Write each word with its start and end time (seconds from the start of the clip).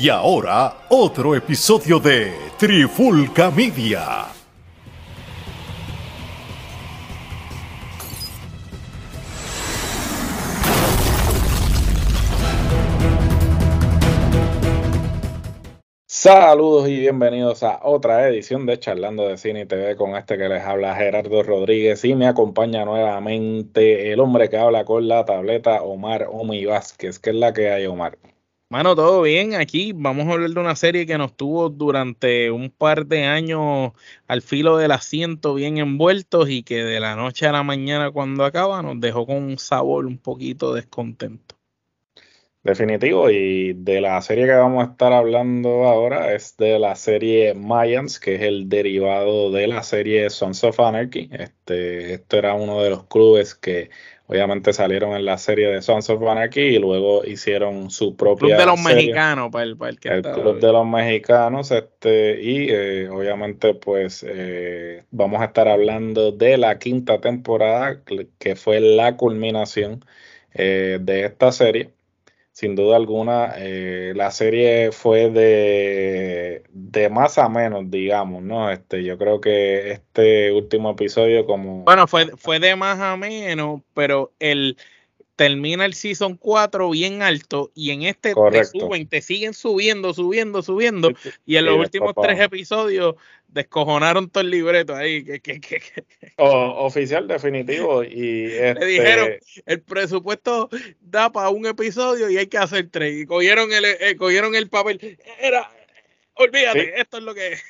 Y 0.00 0.10
ahora, 0.10 0.86
otro 0.90 1.34
episodio 1.34 1.98
de 1.98 2.32
Trifulca 2.56 3.50
Media. 3.50 4.26
Saludos 16.06 16.88
y 16.88 17.00
bienvenidos 17.00 17.64
a 17.64 17.80
otra 17.82 18.28
edición 18.28 18.66
de 18.66 18.78
Charlando 18.78 19.26
de 19.26 19.36
Cine 19.36 19.62
y 19.62 19.66
TV 19.66 19.96
con 19.96 20.14
este 20.14 20.38
que 20.38 20.48
les 20.48 20.62
habla 20.62 20.94
Gerardo 20.94 21.42
Rodríguez 21.42 22.04
y 22.04 22.14
me 22.14 22.28
acompaña 22.28 22.84
nuevamente 22.84 24.12
el 24.12 24.20
hombre 24.20 24.48
que 24.48 24.58
habla 24.58 24.84
con 24.84 25.08
la 25.08 25.24
tableta 25.24 25.82
Omar 25.82 26.28
Omi 26.30 26.64
Vázquez. 26.66 27.18
¿Qué 27.18 27.30
es 27.30 27.36
la 27.36 27.52
que 27.52 27.72
hay, 27.72 27.86
Omar? 27.86 28.16
Mano, 28.70 28.94
todo 28.94 29.22
bien. 29.22 29.54
Aquí 29.54 29.92
vamos 29.94 30.28
a 30.28 30.32
hablar 30.32 30.50
de 30.50 30.60
una 30.60 30.76
serie 30.76 31.06
que 31.06 31.16
nos 31.16 31.34
tuvo 31.34 31.70
durante 31.70 32.50
un 32.50 32.68
par 32.68 33.06
de 33.06 33.24
años 33.24 33.92
al 34.26 34.42
filo 34.42 34.76
del 34.76 34.90
asiento, 34.90 35.54
bien 35.54 35.78
envueltos, 35.78 36.50
y 36.50 36.62
que 36.62 36.84
de 36.84 37.00
la 37.00 37.16
noche 37.16 37.46
a 37.46 37.52
la 37.52 37.62
mañana, 37.62 38.10
cuando 38.10 38.44
acaba, 38.44 38.82
nos 38.82 39.00
dejó 39.00 39.24
con 39.24 39.36
un 39.36 39.58
sabor 39.58 40.04
un 40.04 40.18
poquito 40.18 40.74
descontento. 40.74 41.56
Definitivo, 42.62 43.30
y 43.30 43.72
de 43.72 44.02
la 44.02 44.20
serie 44.20 44.44
que 44.44 44.52
vamos 44.52 44.86
a 44.86 44.90
estar 44.90 45.14
hablando 45.14 45.84
ahora 45.84 46.34
es 46.34 46.54
de 46.58 46.78
la 46.78 46.94
serie 46.94 47.54
Mayans, 47.54 48.20
que 48.20 48.34
es 48.34 48.42
el 48.42 48.68
derivado 48.68 49.50
de 49.50 49.66
la 49.66 49.82
serie 49.82 50.28
Sons 50.28 50.62
of 50.64 50.78
Anarchy. 50.78 51.30
Este, 51.32 52.12
esto 52.12 52.36
era 52.36 52.52
uno 52.52 52.82
de 52.82 52.90
los 52.90 53.06
clubes 53.06 53.54
que 53.54 53.88
Obviamente 54.30 54.74
salieron 54.74 55.16
en 55.16 55.24
la 55.24 55.38
serie 55.38 55.68
de 55.68 55.80
Sons 55.80 56.10
of 56.10 56.22
Anarchy 56.22 56.60
y 56.60 56.78
luego 56.78 57.24
hicieron 57.24 57.90
su 57.90 58.14
propia. 58.14 58.48
Club 58.48 58.58
de 58.58 58.66
los 58.66 58.80
mexicanos, 58.82 59.50
para 59.50 59.64
el, 59.64 59.76
para 59.78 59.90
el 59.90 59.98
que 59.98 60.08
El 60.10 60.22
Club 60.22 60.60
de 60.60 60.70
los 60.70 60.86
mexicanos, 60.86 61.70
este, 61.70 62.38
y 62.38 62.66
eh, 62.68 63.08
obviamente, 63.08 63.72
pues 63.72 64.22
eh, 64.28 65.04
vamos 65.10 65.40
a 65.40 65.46
estar 65.46 65.66
hablando 65.66 66.30
de 66.30 66.58
la 66.58 66.78
quinta 66.78 67.22
temporada, 67.22 68.02
que 68.38 68.54
fue 68.54 68.80
la 68.80 69.16
culminación 69.16 70.04
eh, 70.52 70.98
de 71.00 71.24
esta 71.24 71.50
serie 71.50 71.92
sin 72.58 72.74
duda 72.74 72.96
alguna, 72.96 73.52
eh, 73.56 74.12
la 74.16 74.32
serie 74.32 74.90
fue 74.90 75.30
de, 75.30 76.64
de, 76.72 77.08
más 77.08 77.38
a 77.38 77.48
menos, 77.48 77.88
digamos, 77.88 78.42
¿no? 78.42 78.68
Este, 78.68 79.04
yo 79.04 79.16
creo 79.16 79.40
que 79.40 79.92
este 79.92 80.50
último 80.50 80.90
episodio 80.90 81.46
como... 81.46 81.84
Bueno, 81.84 82.08
fue, 82.08 82.36
fue 82.36 82.58
de 82.58 82.74
más 82.74 82.98
a 82.98 83.16
menos, 83.16 83.82
pero 83.94 84.32
el 84.40 84.76
termina 85.38 85.84
el 85.84 85.94
season 85.94 86.36
4 86.36 86.90
bien 86.90 87.22
alto 87.22 87.70
y 87.72 87.92
en 87.92 88.02
este 88.02 88.34
te 88.50 88.64
suben, 88.64 89.06
te 89.06 89.22
siguen 89.22 89.54
subiendo, 89.54 90.12
subiendo, 90.12 90.62
subiendo 90.62 91.12
y 91.46 91.54
en 91.56 91.64
los 91.64 91.78
últimos 91.78 92.12
tres 92.20 92.40
episodios 92.40 93.14
descojonaron 93.46 94.28
todo 94.30 94.42
el 94.42 94.50
libreto 94.50 94.96
ahí. 94.96 95.24
oficial 96.38 97.28
definitivo 97.28 98.02
y 98.02 98.48
le 98.48 98.70
este 98.70 98.84
dijeron 98.84 99.28
el 99.64 99.80
presupuesto 99.80 100.70
da 101.00 101.30
para 101.30 101.50
un 101.50 101.66
episodio 101.66 102.28
y 102.28 102.36
hay 102.36 102.48
que 102.48 102.58
hacer 102.58 102.88
tres 102.90 103.20
y 103.20 103.24
cogieron 103.24 103.72
el, 103.72 103.84
eh, 103.84 104.16
cogieron 104.16 104.56
el 104.56 104.68
papel. 104.68 105.18
Era, 105.40 105.70
olvídate, 106.34 107.00
esto 107.00 107.18
es 107.18 107.22
lo 107.22 107.32
que 107.32 107.52
es. 107.52 107.62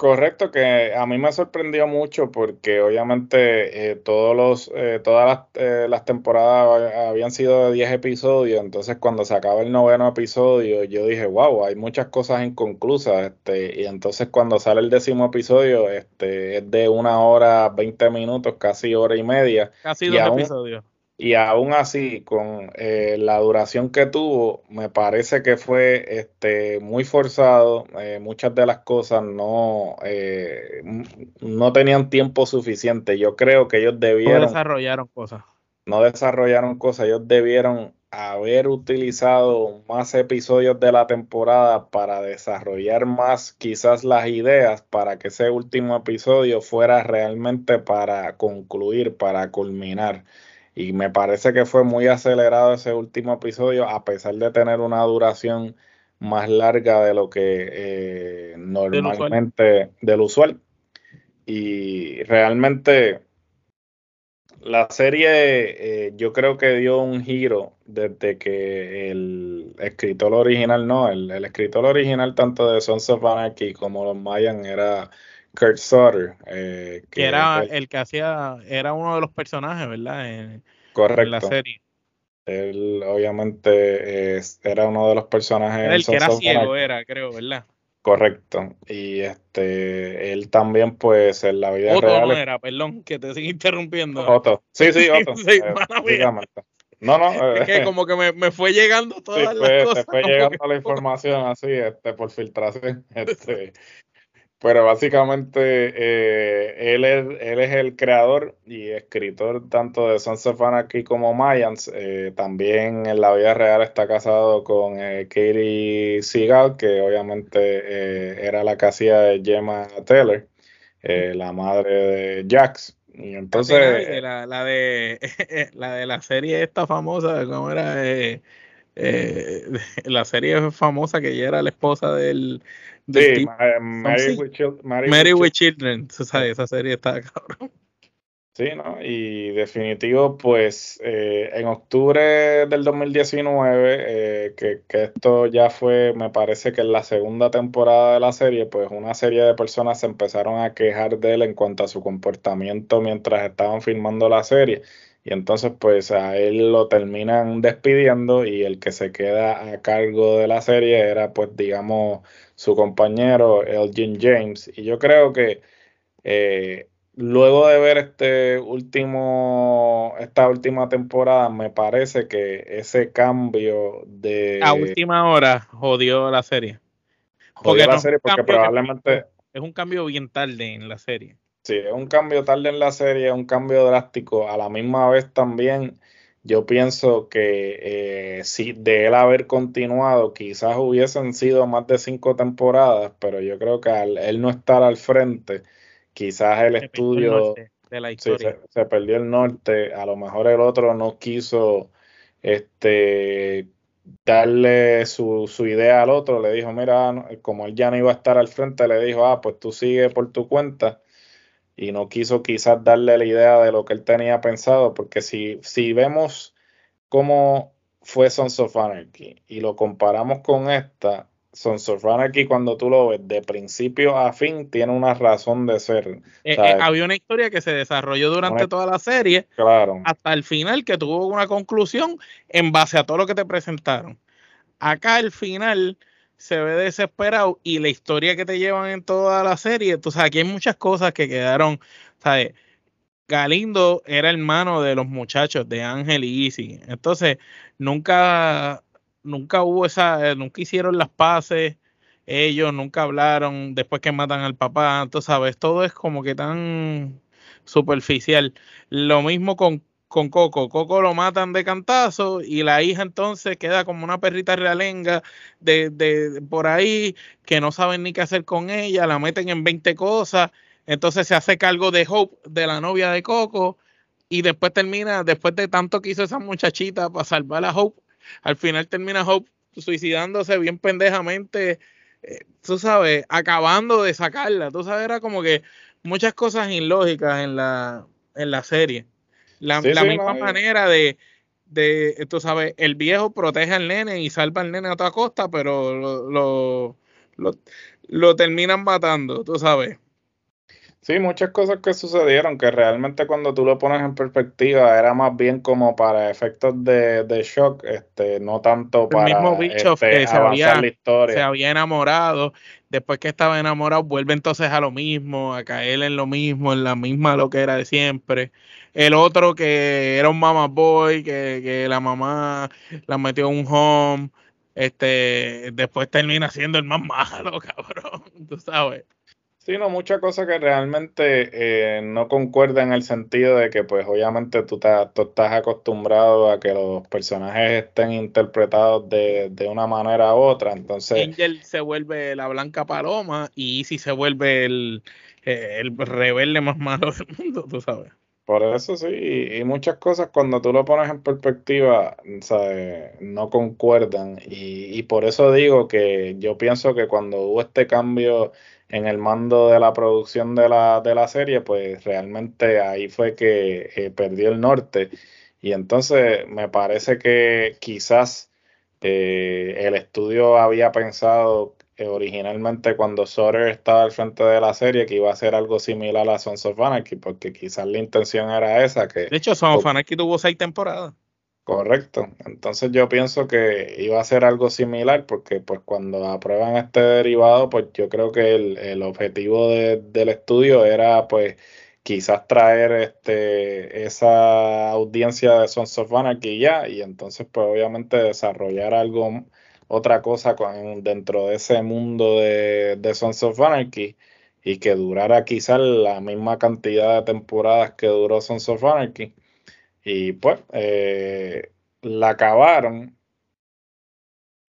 Correcto, 0.00 0.50
que 0.50 0.94
a 0.94 1.04
mí 1.04 1.18
me 1.18 1.30
sorprendió 1.30 1.86
mucho 1.86 2.30
porque 2.30 2.80
obviamente 2.80 3.90
eh, 3.90 3.96
todos 3.96 4.34
los, 4.34 4.72
eh, 4.74 4.98
todas 5.04 5.26
las, 5.26 5.62
eh, 5.62 5.88
las, 5.90 6.06
temporadas 6.06 6.94
habían 7.10 7.30
sido 7.30 7.66
de 7.66 7.74
10 7.74 7.92
episodios, 7.92 8.64
entonces 8.64 8.96
cuando 8.96 9.26
se 9.26 9.34
acaba 9.34 9.60
el 9.60 9.70
noveno 9.70 10.08
episodio 10.08 10.84
yo 10.84 11.04
dije, 11.04 11.26
wow, 11.26 11.66
hay 11.66 11.74
muchas 11.74 12.06
cosas 12.06 12.46
inconclusas, 12.46 13.26
este, 13.26 13.78
y 13.78 13.84
entonces 13.84 14.30
cuando 14.30 14.58
sale 14.58 14.80
el 14.80 14.88
décimo 14.88 15.26
episodio, 15.26 15.90
este, 15.90 16.56
es 16.56 16.70
de 16.70 16.88
una 16.88 17.20
hora, 17.20 17.68
20 17.68 18.08
minutos, 18.08 18.54
casi 18.58 18.94
hora 18.94 19.16
y 19.16 19.22
media. 19.22 19.70
Casi 19.82 20.06
dos 20.06 20.28
episodios. 20.32 20.82
Y 21.22 21.34
aún 21.34 21.74
así, 21.74 22.22
con 22.22 22.70
eh, 22.76 23.16
la 23.18 23.38
duración 23.40 23.90
que 23.90 24.06
tuvo, 24.06 24.62
me 24.70 24.88
parece 24.88 25.42
que 25.42 25.58
fue 25.58 26.18
este, 26.18 26.80
muy 26.80 27.04
forzado. 27.04 27.84
Eh, 27.98 28.18
muchas 28.22 28.54
de 28.54 28.64
las 28.64 28.78
cosas 28.78 29.22
no, 29.22 29.96
eh, 30.02 30.80
no 31.42 31.74
tenían 31.74 32.08
tiempo 32.08 32.46
suficiente. 32.46 33.18
Yo 33.18 33.36
creo 33.36 33.68
que 33.68 33.80
ellos 33.80 34.00
debieron... 34.00 34.40
No 34.40 34.46
desarrollaron 34.46 35.08
cosas. 35.08 35.44
No 35.84 36.00
desarrollaron 36.02 36.78
cosas. 36.78 37.04
Ellos 37.04 37.28
debieron 37.28 37.92
haber 38.10 38.68
utilizado 38.68 39.84
más 39.86 40.14
episodios 40.14 40.80
de 40.80 40.90
la 40.90 41.06
temporada 41.06 41.90
para 41.90 42.22
desarrollar 42.22 43.04
más 43.04 43.52
quizás 43.52 44.04
las 44.04 44.26
ideas 44.28 44.80
para 44.88 45.18
que 45.18 45.28
ese 45.28 45.50
último 45.50 45.96
episodio 45.96 46.62
fuera 46.62 47.02
realmente 47.02 47.78
para 47.78 48.38
concluir, 48.38 49.18
para 49.18 49.50
culminar. 49.50 50.24
Y 50.74 50.92
me 50.92 51.10
parece 51.10 51.52
que 51.52 51.66
fue 51.66 51.84
muy 51.84 52.06
acelerado 52.06 52.74
ese 52.74 52.94
último 52.94 53.34
episodio, 53.34 53.88
a 53.88 54.04
pesar 54.04 54.34
de 54.36 54.50
tener 54.50 54.80
una 54.80 55.02
duración 55.02 55.76
más 56.20 56.48
larga 56.48 57.04
de 57.04 57.14
lo 57.14 57.30
que 57.30 57.68
eh, 57.72 58.54
normalmente 58.56 59.90
del 60.00 60.20
usual. 60.20 60.60
Y 61.46 62.22
realmente 62.24 63.22
la 64.60 64.88
serie 64.90 66.06
eh, 66.06 66.12
yo 66.16 66.32
creo 66.32 66.56
que 66.58 66.74
dio 66.76 66.98
un 66.98 67.24
giro 67.24 67.76
desde 67.86 68.38
que 68.38 69.10
el 69.10 69.74
escritor 69.78 70.34
original, 70.34 70.86
no, 70.86 71.08
el, 71.08 71.30
escritor 71.44 71.86
original 71.86 72.34
tanto 72.34 72.70
de 72.70 72.80
Sons 72.80 73.08
of 73.10 73.24
Anarchy 73.24 73.72
como 73.72 74.04
los 74.04 74.16
Mayan 74.16 74.66
era 74.66 75.10
Kurt 75.58 75.76
Sutter. 75.76 76.36
Eh, 76.46 77.02
que, 77.10 77.24
era 77.24 77.62
el, 77.62 77.88
que 77.88 77.98
hacía, 77.98 78.56
era 78.66 78.92
uno 78.92 79.14
de 79.14 79.20
los 79.20 79.30
personajes, 79.30 79.88
¿verdad? 79.88 80.28
En, 80.28 80.64
correcto. 80.92 81.22
En 81.22 81.30
la 81.30 81.40
serie. 81.40 81.80
Él 82.46 83.02
obviamente 83.06 84.40
era 84.62 84.88
uno 84.88 85.08
de 85.08 85.14
los 85.14 85.24
personajes. 85.24 85.84
Era 85.84 85.94
el 85.94 86.04
que 86.04 86.16
era 86.16 86.30
ciego, 86.30 86.76
era, 86.76 87.04
creo, 87.04 87.32
¿verdad? 87.32 87.64
Correcto. 88.02 88.76
Y 88.86 89.20
este, 89.20 90.32
él 90.32 90.48
también, 90.48 90.96
pues, 90.96 91.44
en 91.44 91.60
la 91.60 91.70
vida 91.70 91.94
Otto 91.94 92.06
real. 92.06 92.28
no 92.28 92.34
era, 92.34 92.58
perdón, 92.58 93.04
que 93.04 93.18
te 93.18 93.34
sigue 93.34 93.50
interrumpiendo. 93.50 94.26
Otto. 94.26 94.62
Sí, 94.72 94.92
sí, 94.92 95.08
Otto. 95.10 95.36
sí, 95.36 95.60
eh, 96.08 96.24
no, 97.00 97.18
no. 97.18 97.54
Es 97.56 97.66
que 97.66 97.76
eh, 97.78 97.84
como 97.84 98.06
que 98.06 98.16
me, 98.16 98.32
me 98.32 98.50
fue 98.50 98.72
llegando 98.72 99.16
todas 99.24 99.54
las 99.54 99.84
cosas. 99.84 100.06
Te 100.06 100.10
fue 100.10 100.22
llegando 100.22 100.66
la 100.66 100.76
información 100.76 101.46
así, 101.46 101.70
este, 101.70 102.14
por 102.14 102.30
filtración. 102.30 103.04
Este, 103.14 103.74
pero 104.60 104.84
básicamente 104.84 105.60
eh, 105.60 106.94
él, 106.94 107.04
es, 107.04 107.26
él 107.40 107.60
es 107.60 107.74
el 107.74 107.96
creador 107.96 108.58
y 108.66 108.90
escritor 108.90 109.70
tanto 109.70 110.10
de 110.10 110.18
Sons 110.18 110.46
of 110.46 110.60
Anarchy 110.60 111.02
como 111.02 111.32
Mayans. 111.32 111.90
Eh, 111.94 112.32
también 112.36 113.06
en 113.06 113.22
la 113.22 113.34
vida 113.34 113.54
real 113.54 113.80
está 113.80 114.06
casado 114.06 114.62
con 114.62 115.00
eh, 115.00 115.28
Katie 115.28 116.22
Seagal, 116.22 116.76
que 116.76 117.00
obviamente 117.00 118.46
era 118.46 118.62
la 118.62 118.76
casilla 118.76 119.20
de 119.20 119.42
Gemma 119.42 119.88
Taylor, 120.04 120.46
la 121.02 121.52
madre 121.52 122.44
de 122.44 122.46
Jax. 122.46 122.98
Y 123.14 123.34
entonces. 123.36 124.20
La, 124.22 124.46
la, 124.46 124.64
de, 124.64 125.20
la 125.72 125.94
de 125.94 126.06
la 126.06 126.20
serie 126.20 126.62
esta 126.62 126.86
famosa, 126.86 127.46
¿cómo 127.46 127.70
era? 127.70 127.94
la 130.04 130.24
serie 130.24 130.70
famosa 130.70 131.20
que 131.20 131.30
ella 131.30 131.48
era 131.48 131.62
la 131.62 131.70
esposa 131.70 132.14
del 132.14 132.62
Sí, 133.12 133.46
Mary, 133.80 135.32
with, 135.32 135.50
Children. 135.52 136.08
esa 136.10 136.66
serie 136.66 136.94
está 136.94 137.20
cabrón. 137.22 137.70
Sí, 138.52 138.68
¿no? 138.76 138.98
Y 139.00 139.50
definitivo, 139.52 140.36
pues 140.36 141.00
eh, 141.02 141.50
en 141.54 141.66
octubre 141.66 142.66
del 142.66 142.84
2019, 142.84 143.96
eh, 144.00 144.54
que, 144.56 144.82
que, 144.86 145.04
esto 145.04 145.46
ya 145.46 145.70
fue, 145.70 146.12
me 146.14 146.30
parece 146.30 146.72
que 146.72 146.82
en 146.82 146.92
la 146.92 147.02
segunda 147.02 147.50
temporada 147.50 148.14
de 148.14 148.20
la 148.20 148.32
serie, 148.32 148.66
pues 148.66 148.90
una 148.90 149.14
serie 149.14 149.42
de 149.42 149.54
personas 149.54 150.00
se 150.00 150.06
empezaron 150.06 150.58
a 150.60 150.74
quejar 150.74 151.18
de 151.18 151.34
él 151.34 151.42
en 151.42 151.54
cuanto 151.54 151.84
a 151.84 151.88
su 151.88 152.02
comportamiento 152.02 153.00
mientras 153.00 153.48
estaban 153.48 153.82
filmando 153.82 154.28
la 154.28 154.42
serie. 154.42 154.82
Y 155.22 155.32
entonces, 155.32 155.72
pues 155.78 156.10
a 156.10 156.36
él 156.36 156.72
lo 156.72 156.88
terminan 156.88 157.60
despidiendo 157.60 158.44
y 158.46 158.64
el 158.64 158.78
que 158.78 158.90
se 158.90 159.12
queda 159.12 159.72
a 159.72 159.82
cargo 159.82 160.38
de 160.38 160.48
la 160.48 160.62
serie 160.62 160.98
era, 160.98 161.34
pues, 161.34 161.54
digamos, 161.56 162.26
su 162.54 162.74
compañero 162.74 163.62
Elgin 163.62 164.18
James. 164.20 164.70
Y 164.74 164.84
yo 164.84 164.98
creo 164.98 165.32
que 165.32 165.60
eh, 166.24 166.88
luego 167.14 167.68
de 167.68 167.78
ver 167.78 167.98
este 167.98 168.58
último, 168.58 170.14
esta 170.18 170.48
última 170.48 170.88
temporada, 170.88 171.48
me 171.50 171.70
parece 171.70 172.28
que 172.28 172.64
ese 172.66 173.12
cambio 173.12 174.02
de. 174.06 174.60
A 174.62 174.72
última 174.72 175.30
hora 175.30 175.60
jodió 175.70 176.30
la 176.30 176.42
serie. 176.42 176.80
Jodió 177.54 177.86
la 177.86 177.98
serie 177.98 178.18
porque 178.18 178.42
probablemente. 178.42 179.24
Es 179.52 179.60
un 179.60 179.72
cambio 179.72 180.06
bien 180.06 180.28
tarde 180.28 180.74
en 180.74 180.88
la 180.88 180.96
serie. 180.96 181.36
Sí, 181.62 181.76
es 181.76 181.92
un 181.92 182.06
cambio 182.06 182.44
tarde 182.44 182.70
en 182.70 182.78
la 182.78 182.90
serie, 182.92 183.28
es 183.28 183.34
un 183.34 183.44
cambio 183.44 183.84
drástico. 183.84 184.48
A 184.48 184.56
la 184.56 184.68
misma 184.68 185.10
vez 185.10 185.32
también 185.32 186.00
yo 186.42 186.64
pienso 186.64 187.28
que 187.28 188.38
eh, 188.38 188.44
si 188.44 188.72
de 188.72 189.06
él 189.06 189.14
haber 189.14 189.46
continuado, 189.46 190.32
quizás 190.32 190.76
hubiesen 190.78 191.34
sido 191.34 191.66
más 191.66 191.86
de 191.86 191.98
cinco 191.98 192.34
temporadas, 192.34 193.12
pero 193.18 193.40
yo 193.40 193.58
creo 193.58 193.80
que 193.80 193.90
al 193.90 194.16
él 194.18 194.40
no 194.40 194.48
estar 194.48 194.82
al 194.82 194.96
frente, 194.96 195.62
quizás 196.14 196.62
el 196.64 196.76
estudio 196.76 197.54
de 197.90 198.00
la 198.00 198.12
historia. 198.12 198.58
se, 198.70 198.84
perdió 198.86 199.16
el 199.16 199.28
norte, 199.28 199.92
a 199.92 200.06
lo 200.06 200.16
mejor 200.16 200.48
el 200.48 200.60
otro 200.60 200.94
no 200.94 201.18
quiso 201.18 201.90
este 202.42 203.68
darle 204.24 205.04
su, 205.06 205.46
su, 205.46 205.66
idea 205.66 206.02
al 206.02 206.10
otro, 206.10 206.40
le 206.40 206.52
dijo, 206.52 206.72
mira, 206.72 207.28
como 207.42 207.66
él 207.66 207.74
ya 207.74 207.90
no 207.90 207.98
iba 207.98 208.10
a 208.10 208.14
estar 208.14 208.38
al 208.38 208.48
frente, 208.48 208.88
le 208.88 209.04
dijo, 209.04 209.26
ah, 209.26 209.40
pues 209.40 209.58
tú 209.60 209.72
sigue 209.72 210.08
por 210.10 210.32
tu 210.32 210.48
cuenta 210.48 211.02
y 211.80 211.92
no 211.92 212.10
quiso 212.10 212.42
quizás 212.42 212.84
darle 212.84 213.16
la 213.16 213.24
idea 213.24 213.58
de 213.60 213.72
lo 213.72 213.86
que 213.86 213.94
él 213.94 214.04
tenía 214.04 214.42
pensado, 214.42 214.92
porque 214.92 215.22
si, 215.22 215.58
si 215.62 215.94
vemos 215.94 216.54
cómo 217.08 217.72
fue 218.02 218.28
Sons 218.28 218.60
of 218.60 218.76
Anarchy 218.76 219.40
y 219.48 219.60
lo 219.60 219.76
comparamos 219.76 220.40
con 220.40 220.70
esta, 220.70 221.28
Sons 221.54 221.88
of 221.88 222.04
Anarchy 222.04 222.44
cuando 222.44 222.76
tú 222.76 222.90
lo 222.90 223.08
ves 223.08 223.26
de 223.26 223.40
principio 223.40 224.18
a 224.18 224.34
fin 224.34 224.70
tiene 224.70 224.92
una 224.92 225.14
razón 225.14 225.66
de 225.66 225.80
ser. 225.80 226.20
Eh, 226.44 226.52
eh, 226.52 226.76
había 226.78 227.06
una 227.06 227.14
historia 227.14 227.48
que 227.48 227.62
se 227.62 227.72
desarrolló 227.72 228.28
durante 228.28 228.68
toda 228.68 228.84
la 228.84 228.98
serie 228.98 229.46
claro. 229.56 230.02
hasta 230.04 230.34
el 230.34 230.44
final 230.44 230.84
que 230.84 230.98
tuvo 230.98 231.26
una 231.28 231.46
conclusión 231.46 232.18
en 232.50 232.72
base 232.72 232.98
a 232.98 233.04
todo 233.04 233.16
lo 233.16 233.26
que 233.26 233.34
te 233.34 233.46
presentaron. 233.46 234.18
Acá 234.80 235.18
el 235.18 235.32
final 235.32 235.96
se 236.40 236.58
ve 236.58 236.72
desesperado 236.72 237.60
y 237.62 237.80
la 237.80 237.90
historia 237.90 238.34
que 238.34 238.46
te 238.46 238.58
llevan 238.58 238.90
en 238.90 239.04
toda 239.04 239.44
la 239.44 239.56
serie, 239.58 239.98
sabes, 240.02 240.16
aquí 240.16 240.38
hay 240.38 240.44
muchas 240.44 240.76
cosas 240.76 241.12
que 241.12 241.28
quedaron, 241.28 241.80
¿sabes? 242.18 242.54
Galindo 243.28 244.02
era 244.06 244.30
hermano 244.30 244.82
de 244.82 244.94
los 244.94 245.06
muchachos 245.06 245.68
de 245.68 245.82
Ángel 245.84 246.24
y 246.24 246.46
Easy. 246.46 246.80
Entonces, 246.88 247.38
nunca, 247.78 248.82
nunca 249.22 249.62
hubo 249.62 249.86
esa, 249.86 250.34
nunca 250.34 250.62
hicieron 250.62 250.98
las 250.98 251.10
paces, 251.10 251.76
ellos 252.26 252.72
nunca 252.74 253.02
hablaron 253.02 253.74
después 253.74 254.00
que 254.02 254.12
matan 254.12 254.40
al 254.40 254.56
papá, 254.56 255.06
tú 255.10 255.22
sabes, 255.22 255.58
todo 255.58 255.84
es 255.84 255.92
como 255.92 256.22
que 256.22 256.34
tan 256.34 257.20
superficial. 257.64 258.54
Lo 258.90 259.22
mismo 259.22 259.56
con 259.56 259.84
con 260.10 260.28
Coco. 260.28 260.68
Coco 260.68 261.00
lo 261.02 261.14
matan 261.14 261.52
de 261.52 261.64
cantazo 261.64 262.40
y 262.42 262.64
la 262.64 262.82
hija 262.82 263.02
entonces 263.02 263.56
queda 263.58 263.84
como 263.84 264.04
una 264.04 264.18
perrita 264.20 264.56
realenga 264.56 265.22
de, 265.60 265.90
de, 265.90 266.42
por 266.42 266.66
ahí 266.66 267.16
que 267.44 267.60
no 267.60 267.70
saben 267.72 268.02
ni 268.02 268.12
qué 268.12 268.20
hacer 268.22 268.44
con 268.44 268.70
ella, 268.70 269.06
la 269.06 269.20
meten 269.20 269.48
en 269.50 269.62
20 269.64 269.94
cosas, 269.94 270.50
entonces 270.86 271.28
se 271.28 271.36
hace 271.36 271.58
cargo 271.58 271.92
de 271.92 272.06
Hope, 272.08 272.36
de 272.50 272.66
la 272.66 272.80
novia 272.80 273.12
de 273.12 273.22
Coco, 273.22 273.78
y 274.28 274.42
después 274.42 274.72
termina, 274.72 275.22
después 275.24 275.54
de 275.56 275.68
tanto 275.68 276.00
que 276.02 276.10
hizo 276.10 276.24
esa 276.24 276.40
muchachita 276.40 277.10
para 277.10 277.24
salvar 277.24 277.64
a 277.64 277.72
Hope, 277.72 278.02
al 278.42 278.56
final 278.56 278.88
termina 278.88 279.22
Hope 279.22 279.48
suicidándose 279.76 280.58
bien 280.58 280.78
pendejamente, 280.78 281.78
eh, 282.22 282.40
tú 282.62 282.78
sabes, 282.80 283.24
acabando 283.28 284.02
de 284.02 284.14
sacarla, 284.14 284.70
tú 284.72 284.82
sabes, 284.84 285.04
era 285.04 285.20
como 285.20 285.42
que 285.42 285.62
muchas 286.02 286.34
cosas 286.34 286.70
ilógicas 286.72 287.44
en 287.44 287.56
la, 287.56 288.06
en 288.34 288.50
la 288.50 288.64
serie. 288.64 289.06
La, 289.60 289.80
misma 289.80 290.34
manera 290.34 290.88
de, 290.88 291.16
de, 291.66 292.26
tú 292.28 292.40
sabes, 292.40 292.74
el 292.76 292.96
viejo 292.96 293.32
protege 293.32 293.74
al 293.74 293.88
nene 293.88 294.20
y 294.20 294.30
salva 294.30 294.62
al 294.62 294.72
nene 294.72 294.88
a 294.88 294.96
toda 294.96 295.12
costa, 295.12 295.48
pero 295.48 295.94
lo, 295.94 296.30
lo, 296.30 296.96
lo, 297.36 297.52
lo 298.08 298.36
terminan 298.36 298.84
matando, 298.84 299.44
tú 299.44 299.56
sabes. 299.56 299.98
Sí, 301.02 301.18
muchas 301.18 301.50
cosas 301.50 301.78
que 301.82 301.94
sucedieron 301.94 302.58
que 302.58 302.70
realmente 302.70 303.26
cuando 303.26 303.54
tú 303.54 303.64
lo 303.64 303.78
pones 303.78 304.02
en 304.02 304.14
perspectiva 304.14 304.98
era 304.98 305.14
más 305.14 305.34
bien 305.34 305.60
como 305.60 305.96
para 305.96 306.30
efectos 306.30 306.74
de, 306.84 307.24
de 307.24 307.42
shock, 307.42 307.82
este, 307.84 308.38
no 308.38 308.60
tanto 308.60 309.08
para 309.08 309.28
el 309.28 309.34
mismo 309.34 309.56
bicho 309.56 309.94
este, 309.94 310.10
que 310.10 310.26
se 310.26 310.36
había, 310.36 310.78
la 310.78 310.86
historia. 310.86 311.34
se 311.34 311.40
había 311.40 311.70
enamorado, 311.70 312.52
después 312.90 313.18
que 313.18 313.28
estaba 313.28 313.58
enamorado 313.58 314.02
vuelve 314.02 314.34
entonces 314.34 314.70
a 314.70 314.80
lo 314.80 314.90
mismo, 314.90 315.54
a 315.54 315.64
caer 315.64 316.02
en 316.02 316.16
lo 316.16 316.26
mismo, 316.26 316.74
en 316.74 316.84
la 316.84 316.94
misma 316.96 317.34
lo 317.34 317.48
que 317.48 317.60
era 317.60 317.76
de 317.76 317.86
siempre. 317.86 318.52
El 318.94 319.14
otro 319.14 319.54
que 319.54 320.18
era 320.18 320.28
un 320.28 320.38
mama 320.38 320.66
boy, 320.66 321.22
que, 321.22 321.60
que 321.62 321.86
la 321.88 322.00
mamá 322.00 322.70
la 323.06 323.18
metió 323.18 323.48
en 323.48 323.58
un 323.58 323.66
home, 323.68 324.30
este, 324.74 325.70
después 325.72 326.10
termina 326.10 326.50
siendo 326.50 326.78
el 326.78 326.84
más 326.84 327.00
malo, 327.04 327.60
cabrón, 327.60 328.22
tú 328.48 328.58
sabes. 328.58 329.04
Sí, 329.58 329.76
no, 329.76 329.90
muchas 329.90 330.20
cosas 330.20 330.46
que 330.46 330.58
realmente 330.58 331.50
eh, 331.52 332.00
no 332.02 332.28
concuerdan 332.28 332.88
en 332.88 332.94
el 332.94 333.02
sentido 333.02 333.58
de 333.58 333.68
que, 333.68 333.84
pues, 333.84 334.06
obviamente 334.06 334.62
tú, 334.62 334.80
estás 334.82 335.52
acostumbrado 335.52 336.50
a 336.50 336.58
que 336.58 336.72
los 336.72 337.06
personajes 337.08 337.84
estén 337.84 338.10
interpretados 338.12 339.08
de, 339.10 339.68
una 339.70 339.86
manera 339.86 340.34
u 340.34 340.38
otra, 340.38 340.72
entonces... 340.72 341.28
Angel 341.28 341.62
se 341.62 341.80
vuelve 341.80 342.34
la 342.36 342.48
blanca 342.48 342.86
paloma 342.86 343.50
y 343.54 343.80
Easy 343.80 343.98
se 343.98 344.12
vuelve 344.12 344.64
el, 344.64 345.02
eh, 345.44 345.76
el 345.80 345.94
rebelde 345.96 346.62
más 346.62 346.78
malo 346.78 347.12
del 347.12 347.28
mundo, 347.36 347.66
tú 347.68 347.82
sabes. 347.82 348.10
Por 348.50 348.64
eso 348.64 348.96
sí, 348.96 349.06
y, 349.06 349.62
muchas 349.64 349.98
cosas 349.98 350.30
cuando 350.32 350.60
tú 350.60 350.72
lo 350.72 350.84
pones 350.84 351.08
en 351.08 351.22
perspectiva, 351.22 352.16
¿sabes? 352.40 353.12
no 353.20 353.48
concuerdan, 353.48 354.40
y, 354.44 354.98
y 354.98 355.04
por 355.04 355.24
eso 355.24 355.52
digo 355.52 355.86
que 355.86 356.34
yo 356.40 356.58
pienso 356.58 356.92
que 356.96 357.06
cuando 357.06 357.40
hubo 357.42 357.60
este 357.60 357.86
cambio 357.86 358.50
en 358.88 359.06
el 359.06 359.18
mando 359.18 359.68
de 359.68 359.78
la 359.78 359.92
producción 359.92 360.56
de 360.56 360.68
la, 360.68 361.00
de 361.00 361.14
la 361.14 361.28
serie, 361.28 361.60
pues 361.60 362.02
realmente 362.02 362.80
ahí 362.80 363.08
fue 363.08 363.36
que 363.36 363.90
eh, 363.94 364.10
perdió 364.10 364.48
el 364.50 364.60
norte. 364.60 365.10
Y 365.60 365.72
entonces 365.72 366.44
me 366.48 366.68
parece 366.68 367.18
que 367.18 367.76
quizás 367.80 368.50
eh, 369.00 369.76
el 369.78 369.94
estudio 369.94 370.58
había 370.58 370.90
pensado 370.92 371.76
originalmente 372.08 372.96
cuando 372.96 373.26
Soder 373.26 373.68
estaba 373.68 374.02
al 374.02 374.12
frente 374.12 374.44
de 374.44 374.60
la 374.60 374.74
serie 374.74 375.06
que 375.06 375.16
iba 375.16 375.32
a 375.32 375.36
ser 375.36 375.54
algo 375.54 375.78
similar 375.78 376.28
a 376.28 376.38
Sons 376.38 376.66
of 376.66 376.80
Anarchy, 376.80 377.16
porque 377.16 377.52
quizás 377.52 377.86
la 377.86 377.98
intención 377.98 378.50
era 378.50 378.84
esa. 378.84 379.08
que 379.08 379.26
De 379.26 379.36
hecho, 379.36 379.54
Sons 379.54 379.78
of 379.78 379.86
Anarchy 379.86 380.16
tuvo 380.16 380.38
seis 380.38 380.56
temporadas. 380.56 381.14
Correcto. 381.64 382.28
Entonces 382.46 382.90
yo 382.90 383.08
pienso 383.08 383.46
que 383.46 383.94
iba 383.98 384.20
a 384.20 384.24
ser 384.24 384.44
algo 384.44 384.70
similar 384.70 385.24
porque 385.26 385.60
pues 385.60 385.80
cuando 385.84 386.26
aprueban 386.26 386.76
este 386.76 387.00
derivado, 387.00 387.70
pues 387.70 387.86
yo 387.94 388.08
creo 388.08 388.32
que 388.32 388.56
el, 388.56 389.02
objetivo 389.02 389.68
del 389.68 390.28
estudio 390.30 390.84
era 390.84 391.28
pues 391.28 391.56
quizás 392.02 392.46
traer 392.48 392.92
este 392.92 394.04
esa 394.04 394.90
audiencia 394.90 395.60
de 395.60 395.68
Sons 395.68 395.96
of 395.98 396.12
Anarchy 396.12 396.58
ya 396.58 396.88
y 396.88 397.02
entonces 397.02 397.46
pues 397.50 397.66
obviamente 397.68 398.16
desarrollar 398.16 398.94
algo, 398.94 399.44
otra 399.90 400.22
cosa 400.22 400.56
con, 400.56 401.02
dentro 401.02 401.48
de 401.48 401.56
ese 401.56 401.82
mundo 401.82 402.38
de, 402.40 402.96
de 402.96 403.14
Sons 403.14 403.42
of 403.42 403.60
Anarchy 403.60 404.16
y 404.62 404.78
que 404.78 404.94
durara 404.94 405.44
quizás 405.44 405.80
la 405.80 406.20
misma 406.20 406.58
cantidad 406.58 407.16
de 407.18 407.32
temporadas 407.32 407.94
que 407.94 408.06
duró 408.06 408.40
Sons 408.40 408.68
of 408.68 408.84
Anarchy 408.84 409.34
y 410.04 410.32
pues 410.34 410.60
eh, 410.72 411.72
la 412.02 412.30
acabaron. 412.30 413.16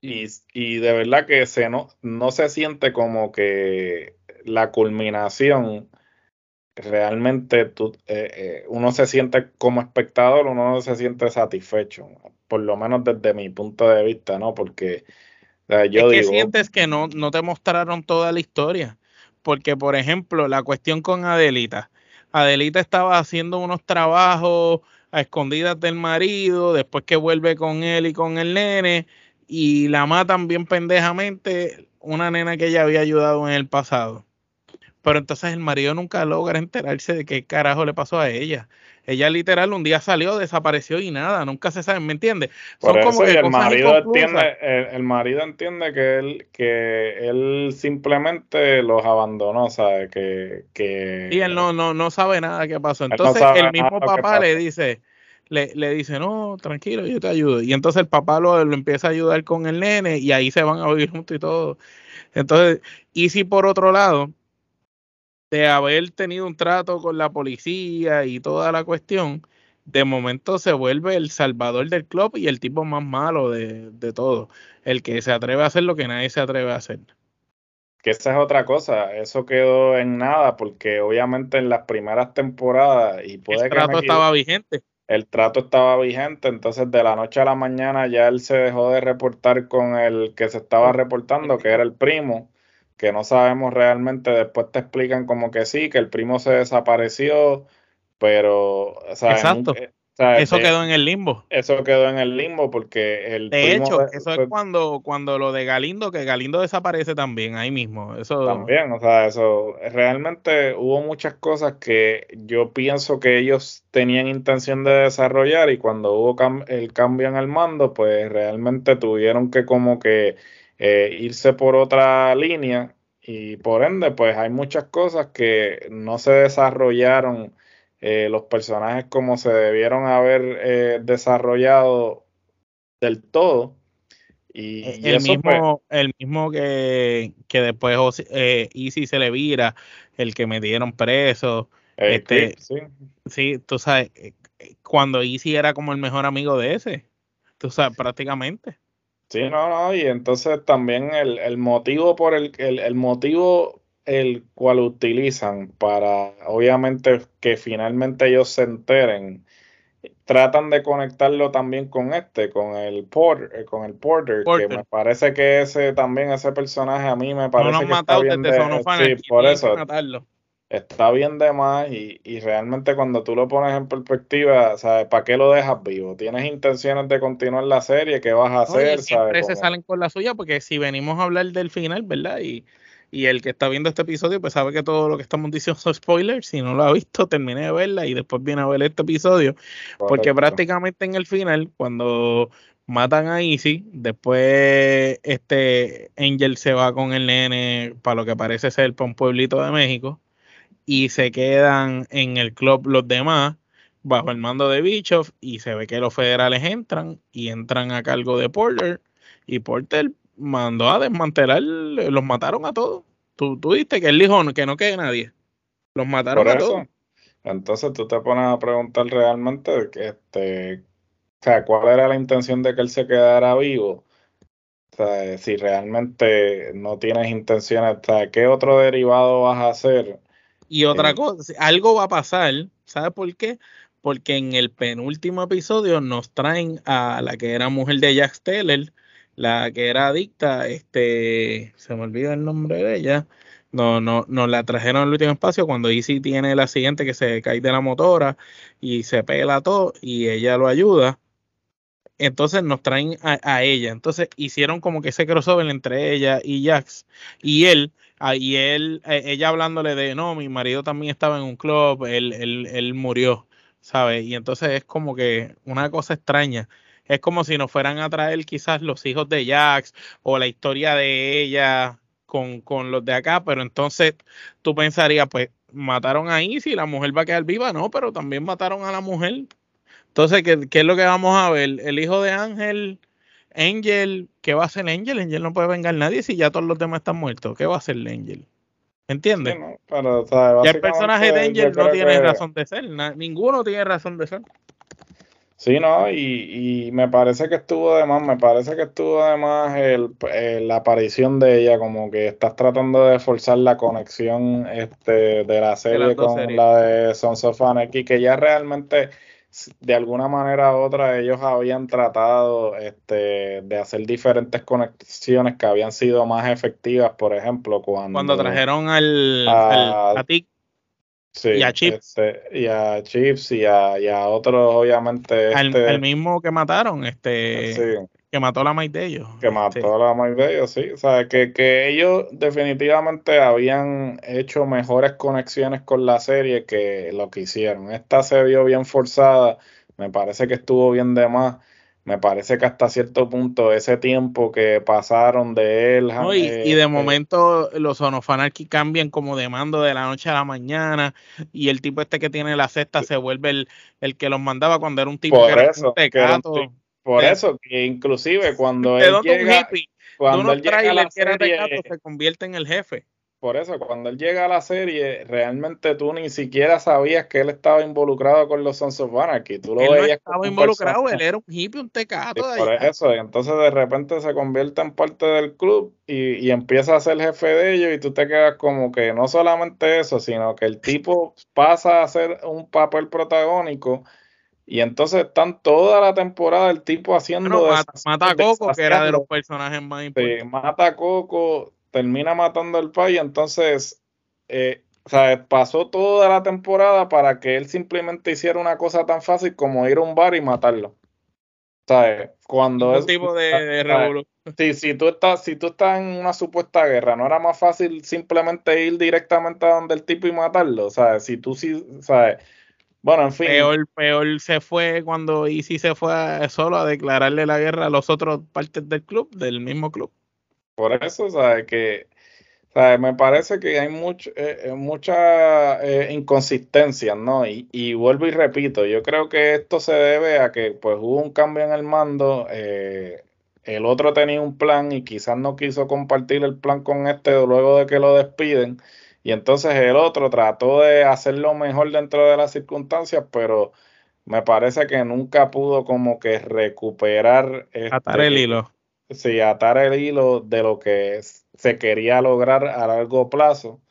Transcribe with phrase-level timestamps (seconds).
[0.04, 5.90] Y, de verdad que se no, no se siente como que la culminación
[6.82, 12.08] realmente tú, eh, eh, uno se siente como espectador, uno no se siente satisfecho,
[12.48, 14.54] por lo menos desde mi punto de vista, ¿no?
[14.54, 15.06] Porque
[15.90, 18.98] yo es que sientes que no, no te mostraron toda la historia,
[19.42, 21.90] porque por ejemplo, la cuestión con Adelita,
[22.32, 28.14] Adelita estaba haciendo unos trabajos a escondidas del marido, después que vuelve con él y
[28.14, 29.08] con el nene,
[29.48, 34.26] y la matan bien pendejamente una nena que ella había ayudado en el pasado.
[35.02, 38.68] Pero entonces el marido nunca logra enterarse de qué carajo le pasó a ella.
[39.08, 42.52] Ella literal un día salió, desapareció y nada, nunca se sabe, ¿me entiendes?
[42.80, 44.58] Son como el marido entiende,
[44.92, 50.10] el, marido entiende que él, que él simplemente los abandonó, ¿sabe?
[50.10, 53.06] Que, que y él no, no, no sabe nada qué pasó.
[53.06, 55.02] Entonces el mismo papá le dice,
[55.50, 57.64] le, le, dice, no, tranquilo, yo te ayudo.
[57.64, 60.62] Y entonces el papá lo, lo empieza a ayudar con el nene y ahí se
[60.62, 61.80] van a vivir juntos y todo.
[62.36, 62.82] Entonces,
[63.14, 64.32] y si por otro lado,
[65.52, 69.46] de haber tenido un trato con la policía y toda la cuestión,
[69.86, 74.14] de momento se vuelve el salvador del club y el tipo más malo de, de
[74.14, 74.50] todo.
[74.84, 77.00] El que se atreve a hacer lo que nadie se atreve a hacer.
[78.02, 83.22] Que esa es otra cosa, eso quedó en nada, porque obviamente en las primeras temporadas
[83.26, 84.82] y puede el trato estaba vigente.
[85.08, 88.90] El trato estaba vigente, entonces de la noche a la mañana ya él se dejó
[88.92, 92.51] de reportar con el que se estaba reportando, que era el primo,
[93.02, 97.66] que no sabemos realmente, después te explican como que sí, que el primo se desapareció,
[98.20, 99.74] pero o sea, Exacto.
[99.76, 99.92] Eh,
[100.38, 101.44] eso quedó en el limbo.
[101.50, 103.50] Eso quedó en el limbo porque el.
[103.50, 108.16] De hecho, eso es cuando, cuando lo de Galindo, que Galindo desaparece también ahí mismo.
[108.16, 108.46] Eso...
[108.46, 109.74] También, o sea, eso.
[109.92, 116.14] Realmente hubo muchas cosas que yo pienso que ellos tenían intención de desarrollar y cuando
[116.14, 116.36] hubo
[116.68, 120.36] el cambio en el mando, pues realmente tuvieron que como que
[120.84, 126.32] eh, irse por otra línea y por ende, pues hay muchas cosas que no se
[126.32, 127.54] desarrollaron
[128.00, 132.26] eh, los personajes como se debieron haber eh, desarrollado
[133.00, 133.76] del todo.
[134.52, 139.76] Y, e, el, mismo, el mismo que, que después eh, Easy se le vira,
[140.18, 141.70] el que me dieron preso.
[141.96, 142.78] este, sí.
[143.28, 144.34] sí, tú sabes, eh,
[144.82, 147.06] cuando Easy era como el mejor amigo de ese,
[147.60, 148.80] tú sabes, prácticamente.
[149.32, 154.46] Sí, no, no, y entonces también el, el motivo por el, el, el motivo el
[154.56, 159.46] cual utilizan para, obviamente, que finalmente ellos se enteren,
[160.26, 164.84] tratan de conectarlo también con este, con el Porter, eh, con el Porter, que me
[164.84, 169.24] parece que ese también, ese personaje a mí me parece que está bien de, sí,
[169.30, 169.76] por eso,
[170.72, 175.08] está bien de más y, y, realmente cuando tú lo pones en perspectiva, ¿sabes?
[175.08, 176.16] ¿Para qué lo dejas vivo?
[176.16, 178.22] ¿Tienes intenciones de continuar la serie?
[178.22, 179.00] ¿Qué vas a hacer?
[179.00, 182.40] siempre se salen con la suya porque si venimos a hablar del final, ¿verdad?
[182.40, 182.66] Y
[183.12, 185.80] y el que está viendo este episodio, pues sabe que todo lo que estamos diciendo
[185.80, 186.48] son spoilers.
[186.48, 189.56] Si no lo ha visto, termine de verla y después viene a ver este episodio.
[190.00, 192.50] Porque prácticamente en el final, cuando
[192.86, 198.72] matan a Easy, después este Angel se va con el nene para lo que parece
[198.72, 200.22] ser para un pueblito de México.
[200.86, 203.56] Y se quedan en el club los demás
[204.04, 208.04] bajo el mando de Bischoff y se ve que los federales entran y entran a
[208.04, 209.02] cargo de Porter
[209.46, 213.04] y Porter mandó a desmantelar, los mataron a todos.
[213.36, 215.32] Tú, tú que él dijo que no quede nadie.
[215.94, 216.88] Los mataron a todos.
[217.44, 222.62] Entonces tú te pones a preguntar realmente que este, o sea, cuál era la intención
[222.62, 224.06] de que él se quedara vivo.
[224.94, 230.20] O sea, si realmente no tienes intenciones, o sea, ¿qué otro derivado vas a hacer?
[230.74, 232.54] Y otra cosa, algo va a pasar,
[232.86, 233.60] ¿sabes por qué?
[234.00, 238.94] Porque en el penúltimo episodio nos traen a la que era mujer de Jack Steller,
[239.36, 243.28] la que era adicta, este, se me olvida el nombre de ella,
[243.74, 247.42] no, no, nos la trajeron al último espacio cuando Easy tiene el accidente que se
[247.42, 248.38] cae de la motora
[248.80, 251.20] y se pela todo y ella lo ayuda.
[252.18, 253.92] Entonces nos traen a, ella.
[253.92, 257.06] Entonces hicieron como que ese crossover entre ella y Jax.
[257.42, 257.92] Y él,
[258.38, 262.34] y él, e, ella hablándole de no, mi marido también estaba en un club, él,
[262.34, 263.48] él, él murió,
[263.82, 264.24] ¿sabes?
[264.26, 266.70] Y entonces es como que una cosa extraña
[267.06, 270.96] es como si nos fueran a traer quizás los hijos de Jax o la historia
[270.96, 274.16] de ella con, los de acá, pero entonces
[274.62, 278.44] tú pensarías, pues mataron a Izzy, la mujer va a quedar viva, no, pero también
[278.44, 279.48] mataron a la mujer.
[280.08, 281.80] Entonces, ¿qué, ¿qué, es lo que vamos a ver?
[281.82, 283.00] El hijo de Ángel,
[283.56, 285.20] Angel, ¿qué va a hacer Angel?
[285.20, 287.58] Angel no puede vengar a nadie si ya todos los demás están muertos.
[287.58, 288.46] ¿Qué va a hacer Angel?
[289.08, 289.58] ¿Entiendes?
[289.90, 294.42] ya el personaje de Angel no tiene razón de ser, ninguno tiene razón de ser.
[295.62, 299.38] Sí, no, y, y, me parece que estuvo de más, me parece que estuvo de
[299.38, 300.16] más el,
[300.68, 305.76] la aparición de ella, como que estás tratando de forzar la conexión este, de la
[305.76, 309.12] serie con la de Sons of Anarchy, que ya realmente,
[309.80, 315.92] de alguna manera u otra, ellos habían tratado este, de hacer diferentes conexiones que habían
[315.92, 318.18] sido más efectivas, por ejemplo, cuando...
[318.18, 320.26] Cuando trajeron al, a, a
[321.44, 322.18] y a Chips.
[322.18, 325.54] Este, y a Chips y a, otros, obviamente.
[325.54, 328.08] Al, este, el mismo que mataron, este.
[328.32, 329.28] Que mató a la de ellos.
[329.42, 330.90] Que mató a la maíz de ellos, sí.
[330.92, 337.30] O sea, que, que ellos definitivamente habían hecho mejores conexiones con la serie que lo
[337.30, 337.92] que hicieron.
[337.92, 339.58] Esta se vio bien forzada.
[339.98, 341.58] Me parece que estuvo bien de más
[342.04, 346.12] me parece que hasta cierto punto ese tiempo que pasaron de él.
[346.34, 350.34] y, y, de eh, momento los sonofanarchy cambian como de mando de la noche a
[350.34, 351.14] la mañana
[351.52, 353.66] y el tipo este que tiene la cesta se vuelve
[354.00, 356.74] el, que los mandaba cuando era un tipo que era un tecato.
[357.04, 359.68] Por eso, que inclusive cuando él llega...
[360.18, 363.06] cuando él llega a la serie, se convierte en el jefe.
[363.40, 367.50] por eso, cuando él llega a la serie, realmente tú ni siquiera sabías que él
[367.50, 369.58] estaba involucrado con los Sons of Anarchy.
[369.58, 372.44] Tú lo él veías no estaba involucrado, él era un hippie, un tecato.
[372.56, 377.00] por eso, entonces de repente se convierte en parte del club y, y, empieza a
[377.00, 380.66] ser jefe de ellos y tú te quedas como que no solamente eso, sino que
[380.66, 384.04] el tipo pasa a ser un papel protagónico
[384.66, 387.70] y entonces están toda la temporada el tipo haciendo...
[388.06, 390.42] mata, a Coco, que era de los personajes más importantes.
[390.42, 394.02] Sí, mata a Coco termina matando al país, entonces,
[394.48, 399.22] eh, o sea, pasó toda la temporada para que él simplemente hiciera una cosa tan
[399.22, 400.96] fácil como ir a un bar y matarlo.
[401.88, 402.30] ¿Sabes?
[402.48, 404.26] Cuando es tipo de, revolución.
[404.58, 408.04] Sí, si tú estás, si tú estás en una supuesta guerra, no era más fácil
[408.06, 410.90] simplemente ir directamente a donde el tipo y matarlo.
[410.90, 411.26] ¿Sabes?
[411.26, 412.38] Si tú sí, ¿sabes?
[413.02, 413.48] Bueno, en fin.
[413.48, 416.14] Peor, peor se fue cuando Easy se fue
[416.50, 420.12] solo a declararle la guerra a los otros partes del club, del mismo club.
[420.76, 421.66] Por eso, ¿sabes?
[421.66, 422.08] Que
[422.76, 427.46] me parece que hay mucho, eh, eh mucha eh, inconsistencia, ¿no?
[427.46, 431.22] Y, y, vuelvo y repito, yo creo que esto se debe a que pues hubo
[431.22, 433.24] un cambio en el mando, eh,
[433.64, 437.78] el otro tenía un plan y quizás no quiso compartir el plan con este luego
[437.78, 438.82] de que lo despiden,
[439.24, 443.72] y entonces el otro trató de hacerlo mejor dentro de las circunstancias, pero
[444.26, 447.68] me parece que nunca pudo como que recuperar...
[447.92, 448.72] Atar el este, hilo
[449.14, 453.82] sí, atar el hilo de lo que se quería lograr a largo plazo.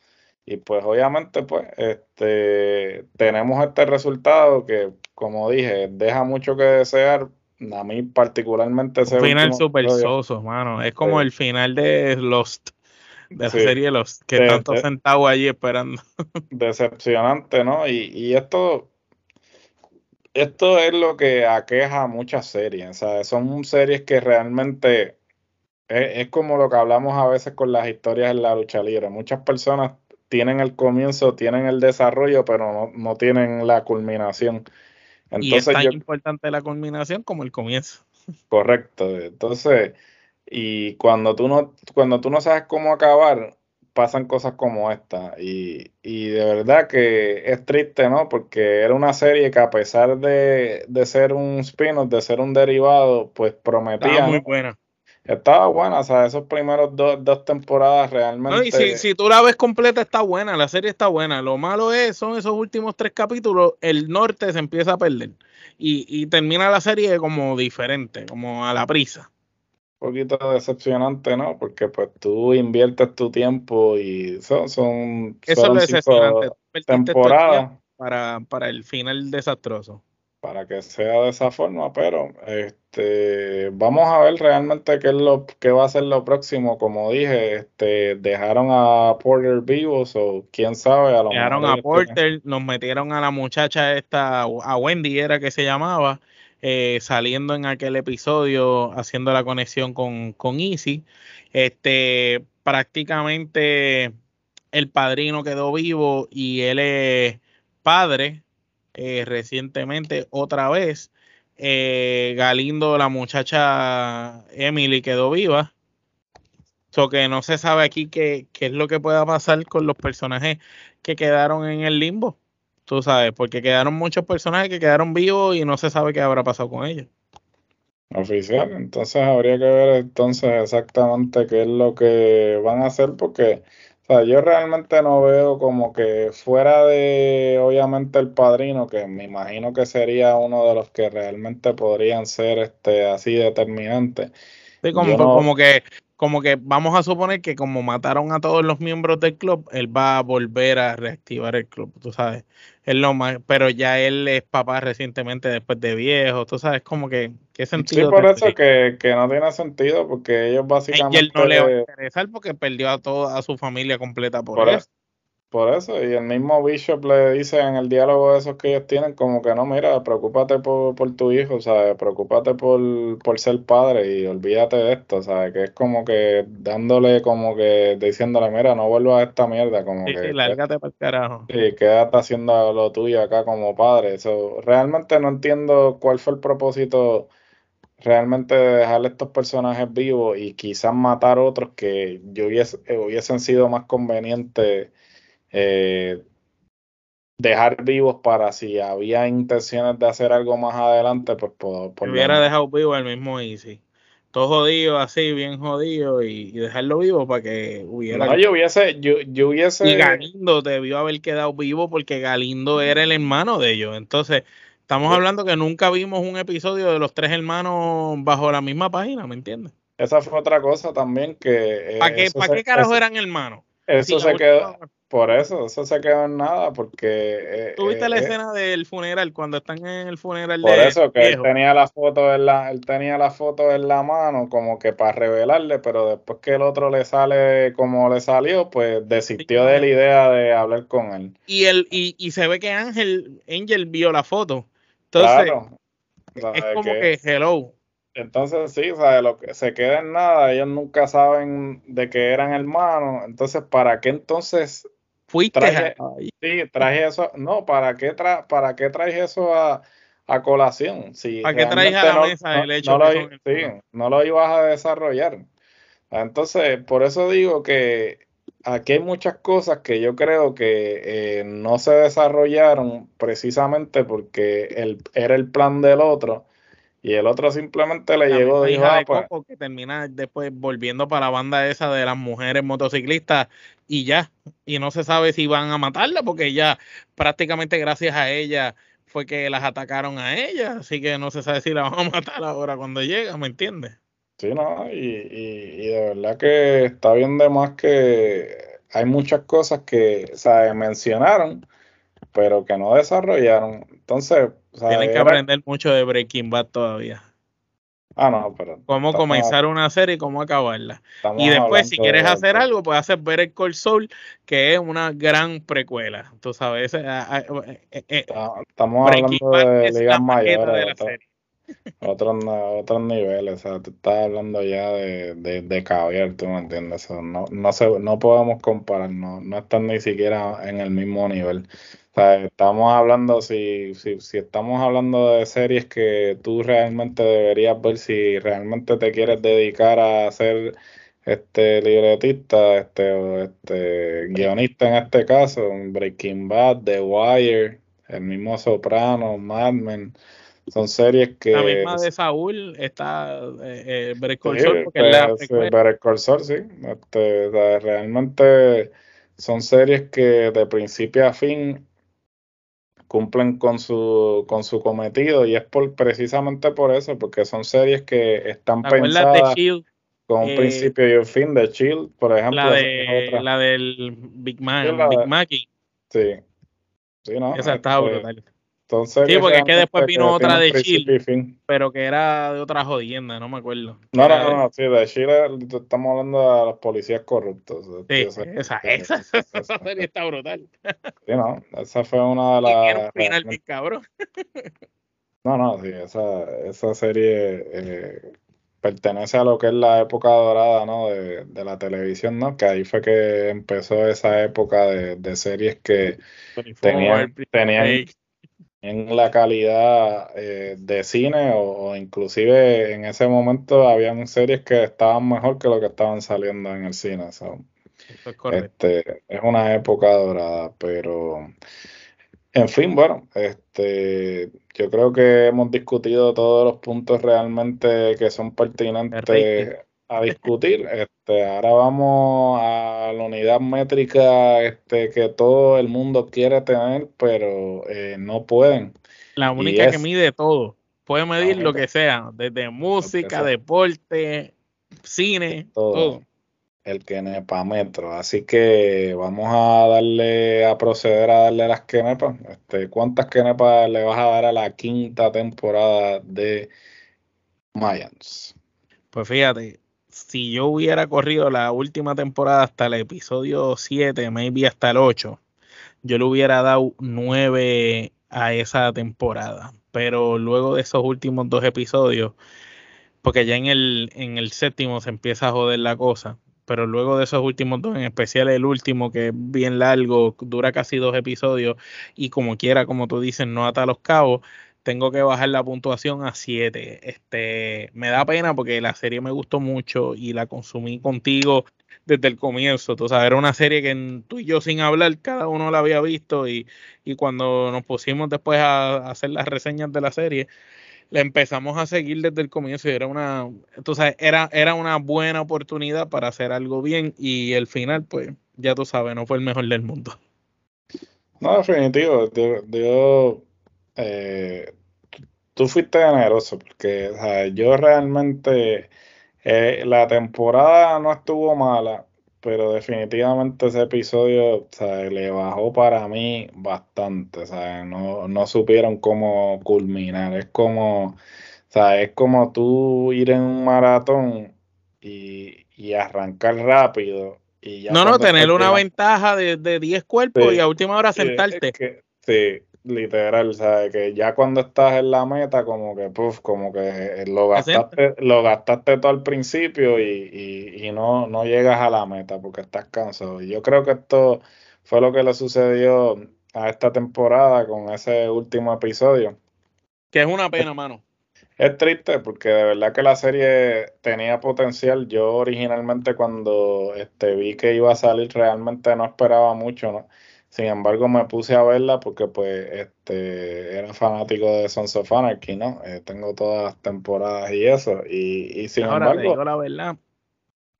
[0.44, 7.28] Y pues obviamente, pues, este, tenemos este resultado que, como dije, deja mucho que desear.
[7.74, 10.82] A mí particularmente ese final súper soso, mano.
[10.82, 12.70] Es como el final de Lost,
[13.30, 16.02] de la serie Lost, que tanto sentado allí esperando.
[16.50, 17.86] Decepcionante, ¿no?
[17.86, 18.90] Y, y esto,
[20.34, 22.98] esto es lo que aqueja a muchas series.
[22.98, 23.28] ¿sabes?
[23.28, 25.16] Son series que realmente
[25.90, 29.08] es, como lo que hablamos a veces con las historias en la lucha libre.
[29.10, 29.92] Muchas personas
[30.28, 34.64] tienen el comienzo, tienen el desarrollo, pero no, tienen la culminación.
[35.30, 38.04] Entonces, y es tan importante la culminación como el comienzo.
[38.48, 39.08] Correcto.
[39.18, 39.94] Entonces,
[40.50, 43.56] y cuando tú no, cuando tú no sabes cómo acabar,
[43.92, 45.34] pasan cosas como esta.
[45.38, 48.28] Y, y, de verdad que es triste, ¿no?
[48.28, 52.52] Porque era una serie que a pesar de, de ser un spin-off, de ser un
[52.52, 54.10] derivado, pues prometía.
[54.10, 54.76] Estaba muy buena.
[55.22, 58.58] Estaba buena, o sea, esos primeros dos, dos temporadas realmente.
[58.58, 61.42] No, y si, si, tú la ves completa, está buena, la serie está buena.
[61.42, 65.30] Lo malo es, son esos últimos tres capítulos, el norte se empieza a perder.
[65.78, 69.30] Y, y termina la serie como diferente, como a la prisa
[70.00, 71.56] poquito decepcionante, ¿no?
[71.58, 76.48] Porque pues tú inviertes tu tiempo y son, son, Eso es decepcionante.
[76.86, 80.02] temporadas para, para el final desastroso.
[80.40, 85.44] Para que sea de esa forma, pero este vamos a ver realmente qué es lo
[85.58, 86.78] que va a ser lo próximo.
[86.78, 92.40] Como dije, este dejaron a Porter vivo, o quién sabe, a lo Dejaron a Porter,
[92.44, 96.20] nos metieron a la muchacha esta, a Wendy era que se llamaba,
[96.62, 101.04] eh, saliendo en aquel episodio, haciendo la conexión con, con Easy.
[101.52, 104.12] Este, prácticamente
[104.72, 107.40] el padrino quedó vivo y él es
[107.82, 108.42] padre
[108.94, 111.10] eh, recientemente otra vez.
[111.56, 115.74] Eh, Galindo, la muchacha Emily quedó viva.
[116.90, 119.96] So que no se sabe aquí qué, qué es lo que pueda pasar con los
[119.96, 120.58] personajes
[121.02, 122.38] que quedaron en el limbo.
[122.90, 126.42] Tú sabes, porque quedaron muchos personajes que quedaron vivos y no se sabe qué habrá
[126.42, 127.06] pasado con ellos.
[128.12, 133.62] Oficial, entonces habría que ver entonces exactamente qué es lo que van a hacer porque
[134.08, 139.22] o sea, yo realmente no veo como que fuera de obviamente el padrino, que me
[139.22, 144.32] imagino que sería uno de los que realmente podrían ser este así determinantes.
[144.82, 145.84] Sí, como, como que
[146.20, 149.96] como que vamos a suponer que como mataron a todos los miembros del club, él
[149.96, 152.44] va a volver a reactivar el club, tú sabes.
[152.90, 157.08] Él lo más, pero ya él es papá recientemente después de viejo, tú sabes, como
[157.08, 158.08] que, ¿qué sentido?
[158.08, 161.16] Sí, por eso que, que, no tiene sentido, porque ellos básicamente...
[161.16, 164.68] Y él no le va a interesar porque perdió a toda su familia completa por,
[164.68, 164.88] eso.
[165.50, 168.86] Por eso, y el mismo Bishop le dice en el diálogo de esos que ellos
[168.86, 171.96] tienen, como que no, mira, preocúpate por, por tu hijo, ¿sabes?
[171.96, 175.52] Preocúpate por, por ser padre y olvídate de esto, ¿sabes?
[175.52, 180.06] Que es como que dándole, como que diciéndole, mira, no vuelvas a esta mierda, como
[180.06, 180.28] sí, que.
[180.28, 181.46] Sí, lárgate para el carajo.
[181.48, 184.14] Sí, quédate haciendo lo tuyo acá como padre.
[184.14, 187.28] Eso, realmente no entiendo cuál fue el propósito
[187.98, 193.68] realmente de dejar estos personajes vivos y quizás matar otros que yo hubiese, hubiesen sido
[193.68, 194.90] más convenientes
[195.52, 196.22] eh,
[197.40, 202.68] dejar vivos para si había intenciones de hacer algo más adelante, pues por, hubiera dejado
[202.68, 203.80] vivo el mismo Easy.
[204.30, 208.26] todo jodido así, bien jodido, y, dejarlo vivo para que hubiera.
[208.26, 209.88] No, yo hubiese, yo, yo hubiese.
[209.88, 213.96] Y Galindo debió haber quedado vivo porque Galindo era el hermano de ellos.
[213.96, 214.44] Entonces,
[214.82, 219.26] estamos hablando que nunca vimos un episodio de los tres hermanos bajo la misma página,
[219.26, 219.72] ¿me entiendes?
[219.96, 221.96] Esa fue otra cosa también que.
[221.96, 223.64] Eh, ¿Para qué, ¿para qué carajo eran hermanos?
[223.90, 224.76] Eso se quedó.
[225.10, 227.00] Por eso, eso se quedó en nada, porque...
[227.02, 231.30] Eh, ¿Tuviste la eh, escena del funeral, cuando están en el funeral por eso, que
[231.30, 234.92] él tenía, la foto en la, él tenía la foto en la mano como que
[234.92, 239.80] para revelarle, pero después que el otro le sale como le salió, pues desistió de
[239.80, 241.36] la idea de hablar con él.
[241.44, 244.66] Y, el, y, y se ve que Ángel, Angel vio la foto.
[245.06, 245.52] Entonces,
[246.36, 247.72] es como que, hello.
[248.20, 252.32] Entonces sí, o sea, lo que se queda en nada, ellos nunca saben de que
[252.32, 254.88] eran hermanos, entonces ¿para qué entonces
[255.30, 255.94] Fuiste traje,
[256.40, 257.30] Sí, traje eso.
[257.36, 259.80] No, ¿para qué, tra ¿para qué traes eso a,
[260.26, 261.14] a colación?
[261.14, 264.50] Si ¿Para qué traes a la mesa el hecho no, lo, sí, no lo ibas
[264.50, 265.38] a desarrollar?
[266.10, 268.26] Entonces, por eso digo que
[268.64, 274.98] aquí hay muchas cosas que yo creo que eh, no se desarrollaron precisamente porque el,
[275.14, 276.46] era el plan del otro
[277.02, 281.26] y el otro simplemente le llegó y dijo, ah, pues que termina después volviendo para
[281.26, 283.48] la banda esa de las mujeres motociclistas
[283.86, 284.30] y ya.
[284.66, 286.78] Y no se sabe si van a matarla porque ya
[287.14, 288.74] prácticamente gracias a ella
[289.06, 290.78] fue que las atacaron a ella.
[290.80, 293.98] Así que no se sabe si la van a matar ahora cuando llega, ¿me entiendes?
[294.38, 299.42] Sí, no, y, y, y de verdad que está bien de más que hay muchas
[299.42, 301.66] cosas que se mencionaron,
[302.32, 303.86] pero que no desarrollaron.
[303.90, 307.22] Entonces, tienen que aprender mucho de Breaking Bad todavía.
[308.16, 308.80] Ah, no, pero.
[308.86, 311.00] Cómo comenzar una serie y cómo acabarla.
[311.38, 314.10] Y después, si quieres hacer algo, puedes hacer Better Call Soul,
[314.44, 316.32] que es una gran precuela.
[316.40, 318.26] Tú sabes, eh, eh, eh,
[318.68, 320.96] estamos hablando de ligas mayores.
[322.00, 326.58] Otros, otros niveles, o sea, tú estás hablando ya de, de, de caviar, tú me
[326.58, 331.28] entiendes, no, no, se, no podemos comparar, no, no están ni siquiera en el mismo
[331.28, 331.68] nivel.
[332.20, 337.96] Sea, estamos hablando, si, si, si estamos hablando de series que tú realmente deberías ver
[337.96, 340.76] si realmente te quieres dedicar a ser
[341.24, 348.58] este libretista, este, o este guionista en este caso, Breaking Bad, The Wire, el mismo
[348.58, 350.12] Soprano, Mad Men,
[350.68, 351.52] son series que...
[351.52, 354.60] La misma de Saúl está eh, eh porque
[355.08, 356.54] es la pues, sí.
[356.86, 357.48] Este,
[357.80, 358.90] realmente
[359.38, 361.86] son series que de principio a fin
[363.10, 368.02] cumplen con su, con su cometido y es por precisamente por eso, porque son series
[368.02, 369.52] que están pensadas
[370.26, 372.62] con un eh, principio y un fin de Chill, por ejemplo.
[372.62, 375.68] La, de, la del Big Man, Big Mackey.
[376.08, 376.36] Sí.
[377.24, 378.44] sí no, Esa está este, brutal
[379.06, 381.22] sí, porque es que después vino otra de Chile,
[381.66, 383.98] pero que era de otra jodienda, no me acuerdo.
[384.12, 385.32] No, no, no, sí, de Chile
[385.72, 387.86] estamos hablando de los policías corruptos.
[388.08, 388.42] Sí, esa,
[388.82, 390.68] esa, esa, serie está brutal.
[391.26, 392.90] Sí, no, esa fue una de las...
[392.90, 394.02] Era un final bien cabrón.
[395.42, 398.32] No, no, sí, esa, esa serie eh,
[398.80, 401.08] pertenece a lo que es la época dorada, ¿no?
[401.08, 402.56] De, de, la televisión, ¿no?
[402.56, 406.18] Que ahí fue que empezó esa época de, de series que
[406.80, 408.04] tenían, tenían,
[408.82, 415.28] en la calidad eh, de cine o, inclusive en ese momento habían series que estaban
[415.28, 417.28] mejor que lo que estaban saliendo en el cine.
[417.28, 417.42] es,
[418.52, 421.52] este, es una época dorada, pero
[422.52, 428.54] en fin, bueno, este, yo creo que hemos discutido todos los puntos realmente que son
[428.54, 429.76] pertinentes
[430.10, 430.86] a discutir.
[430.92, 437.88] Este, ahora vamos a la unidad métrica este, que todo el mundo quiere tener, pero
[437.88, 438.92] eh, no pueden.
[439.36, 440.76] La única que mide todo.
[441.04, 444.54] Puede medir lo que sea, desde música, deporte,
[445.02, 446.22] cine, todo.
[446.82, 447.04] El
[447.66, 452.36] metro Así que vamos a darle, a proceder a darle las kenepas.
[452.48, 456.68] Este, ¿Cuántas kenepas le vas a dar a la quinta temporada de
[457.74, 458.54] Mayans?
[459.10, 459.80] Pues fíjate,
[460.28, 465.40] si yo hubiera corrido la última temporada hasta el episodio 7, maybe hasta el 8,
[466.02, 469.72] yo le hubiera dado 9 a esa temporada.
[469.92, 472.32] Pero luego de esos últimos dos episodios,
[473.22, 477.18] porque ya en el, en el séptimo se empieza a joder la cosa, pero luego
[477.18, 481.16] de esos últimos dos, en especial el último, que es bien largo, dura casi dos
[481.16, 481.76] episodios,
[482.14, 484.42] y como quiera, como tú dices, no ata los cabos,
[484.82, 487.08] tengo que bajar la puntuación a 7.
[487.08, 491.64] Este, me da pena porque la serie me gustó mucho y la consumí contigo
[492.06, 492.96] desde el comienzo.
[492.96, 496.00] Tú sabes, era una serie que tú y yo sin hablar, cada uno la había
[496.00, 496.66] visto y,
[497.04, 500.48] y cuando nos pusimos después a, hacer las reseñas de la serie,
[501.10, 503.48] le empezamos a seguir desde el comienzo y era una,
[503.84, 508.32] tú sabes, era, era una buena oportunidad para hacer algo bien y el final, pues,
[508.56, 510.18] ya tú sabes, no fue el mejor del mundo.
[511.40, 512.30] No, definitivo,
[512.68, 513.42] yo,
[513.96, 514.72] eh,
[515.54, 517.10] tú fuiste generoso porque
[517.54, 518.88] yo realmente
[519.44, 522.06] eh, la temporada no estuvo mala,
[522.40, 524.68] pero definitivamente ese episodio
[525.10, 527.44] le bajó para mí bastante,
[527.84, 531.16] No, no supieron cómo culminar, es como,
[531.74, 534.52] es como tú ir en un maratón
[535.00, 537.38] y, y arrancar rápido.
[537.62, 541.72] Y no, no, tener una ventaja de, de 10 cuerpos y a última hora sentarte.
[542.24, 543.92] sí, literal, ¿sabes?
[543.92, 548.42] Que ya cuando estás en la meta, como que, puff, como que lo gastaste, lo
[548.42, 553.42] gastaste todo al principio y, y, no, no llegas a la meta porque estás cansado.
[553.42, 554.40] Y yo creo que esto
[554.84, 556.16] fue lo que le sucedió
[556.54, 559.38] a esta temporada con ese último episodio.
[560.10, 561.02] Que es una pena, mano.
[561.56, 565.08] Es triste porque de verdad que la serie tenía potencial.
[565.08, 570.08] Yo originalmente cuando este, vi que iba a salir realmente no esperaba mucho, ¿no?
[570.50, 575.56] Sin embargo, me puse a verla porque pues este era fanático de Sons of Anarchy,
[575.56, 575.80] ¿no?
[575.84, 578.02] Eh, tengo todas las temporadas y eso.
[578.08, 579.44] Y, y sin Ahora, embargo...
[579.44, 579.96] la verdad,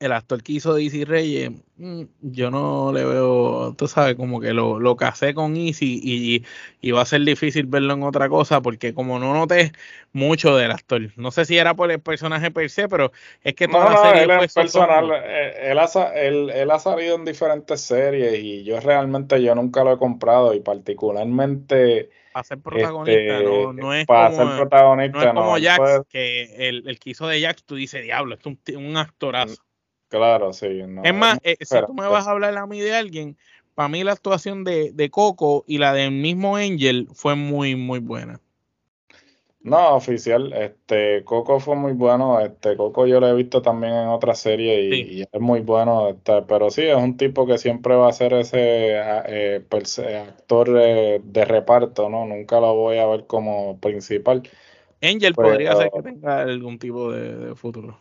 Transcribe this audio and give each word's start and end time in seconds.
el 0.00 0.12
actor 0.12 0.42
que 0.42 0.52
hizo 0.52 0.78
Easy 0.78 1.04
Reyes, 1.04 1.50
mm, 1.76 2.04
yo 2.22 2.50
no 2.50 2.90
le 2.90 3.04
veo, 3.04 3.74
tú 3.76 3.86
sabes, 3.86 4.16
como 4.16 4.40
que 4.40 4.54
lo, 4.54 4.80
lo 4.80 4.96
casé 4.96 5.34
con 5.34 5.56
Easy 5.56 6.00
y, 6.02 6.42
y, 6.80 6.90
va 6.90 7.02
a 7.02 7.04
ser 7.06 7.20
difícil 7.20 7.66
verlo 7.66 7.92
en 7.92 8.02
otra 8.02 8.30
cosa 8.30 8.62
porque 8.62 8.94
como 8.94 9.18
no 9.18 9.34
noté 9.34 9.72
mucho 10.12 10.56
del 10.56 10.70
actor, 10.70 11.02
no 11.16 11.30
sé 11.30 11.44
si 11.44 11.58
era 11.58 11.74
por 11.74 11.90
el 11.90 12.00
personaje 12.00 12.50
per 12.50 12.70
se, 12.70 12.88
pero 12.88 13.12
es 13.44 13.54
que 13.54 13.68
toda 13.68 13.90
la 13.90 13.96
serie 13.98 14.22
él 14.22 14.30
es 14.42 14.54
personal, 14.54 15.10
eh, 15.22 15.70
él, 15.70 15.78
ha, 15.78 15.84
él, 16.14 16.70
ha 16.70 16.78
salido 16.78 17.16
en 17.16 17.26
diferentes 17.26 17.82
series 17.82 18.42
y 18.42 18.64
yo 18.64 18.80
realmente 18.80 19.42
yo 19.42 19.54
nunca 19.54 19.84
lo 19.84 19.92
he 19.92 19.98
comprado 19.98 20.54
y 20.54 20.60
particularmente... 20.60 22.08
Para 22.32 22.44
ser 22.44 22.58
protagonista, 22.60 23.38
este, 23.38 23.72
no, 23.74 23.92
es 23.92 24.06
para 24.06 24.30
como, 24.30 24.48
ser 24.48 24.56
protagonista, 24.56 25.18
no 25.18 25.24
es 25.24 25.34
como 25.34 25.58
Jax, 25.58 26.06
que 26.08 26.68
el, 26.68 26.88
el 26.88 26.98
que 26.98 27.10
hizo 27.10 27.26
de 27.26 27.42
Jax, 27.42 27.64
tú 27.64 27.74
dices, 27.74 28.02
diablo, 28.02 28.36
es 28.36 28.46
un, 28.46 28.58
un 28.76 28.96
actorazo. 28.96 29.60
Claro, 30.10 30.52
sí. 30.52 30.66
es 31.04 31.14
más, 31.14 31.38
eh, 31.44 31.56
si 31.60 31.76
tú 31.86 31.94
me 31.94 32.08
vas 32.08 32.26
a 32.26 32.32
hablar 32.32 32.58
a 32.58 32.66
mí 32.66 32.80
de 32.80 32.94
alguien, 32.94 33.36
para 33.76 33.88
mí 33.88 34.02
la 34.02 34.10
actuación 34.10 34.64
de, 34.64 34.90
de, 34.92 35.08
Coco 35.08 35.64
y 35.68 35.78
la 35.78 35.92
del 35.94 36.10
mismo 36.10 36.56
Angel 36.56 37.06
fue 37.14 37.36
muy, 37.36 37.76
muy 37.76 38.00
buena. 38.00 38.40
No, 39.62 39.94
oficial, 39.94 40.52
este 40.52 41.22
Coco 41.22 41.60
fue 41.60 41.76
muy 41.76 41.92
bueno, 41.92 42.40
este 42.40 42.76
Coco 42.76 43.06
yo 43.06 43.20
lo 43.20 43.28
he 43.28 43.34
visto 43.34 43.62
también 43.62 43.92
en 43.92 44.08
otra 44.08 44.34
serie 44.34 44.82
y, 44.82 45.22
es 45.22 45.40
muy 45.40 45.60
bueno, 45.60 46.08
este, 46.08 46.42
pero 46.42 46.70
sí, 46.70 46.82
es 46.82 46.96
un 46.96 47.16
tipo 47.16 47.46
que 47.46 47.58
siempre 47.58 47.94
va 47.94 48.08
a 48.08 48.12
ser 48.12 48.32
ese 48.32 48.94
eh, 48.96 49.64
actor 50.28 50.72
de 50.72 51.44
reparto, 51.44 52.08
¿no? 52.08 52.26
Nunca 52.26 52.58
lo 52.58 52.74
voy 52.74 52.98
a 52.98 53.06
ver 53.06 53.26
como 53.26 53.78
principal. 53.78 54.42
Angel 55.02 55.34
podría 55.34 55.76
ser 55.76 55.90
que 55.94 56.02
tenga 56.02 56.40
algún 56.40 56.80
tipo 56.80 57.12
de 57.12 57.54
futuro. 57.54 57.98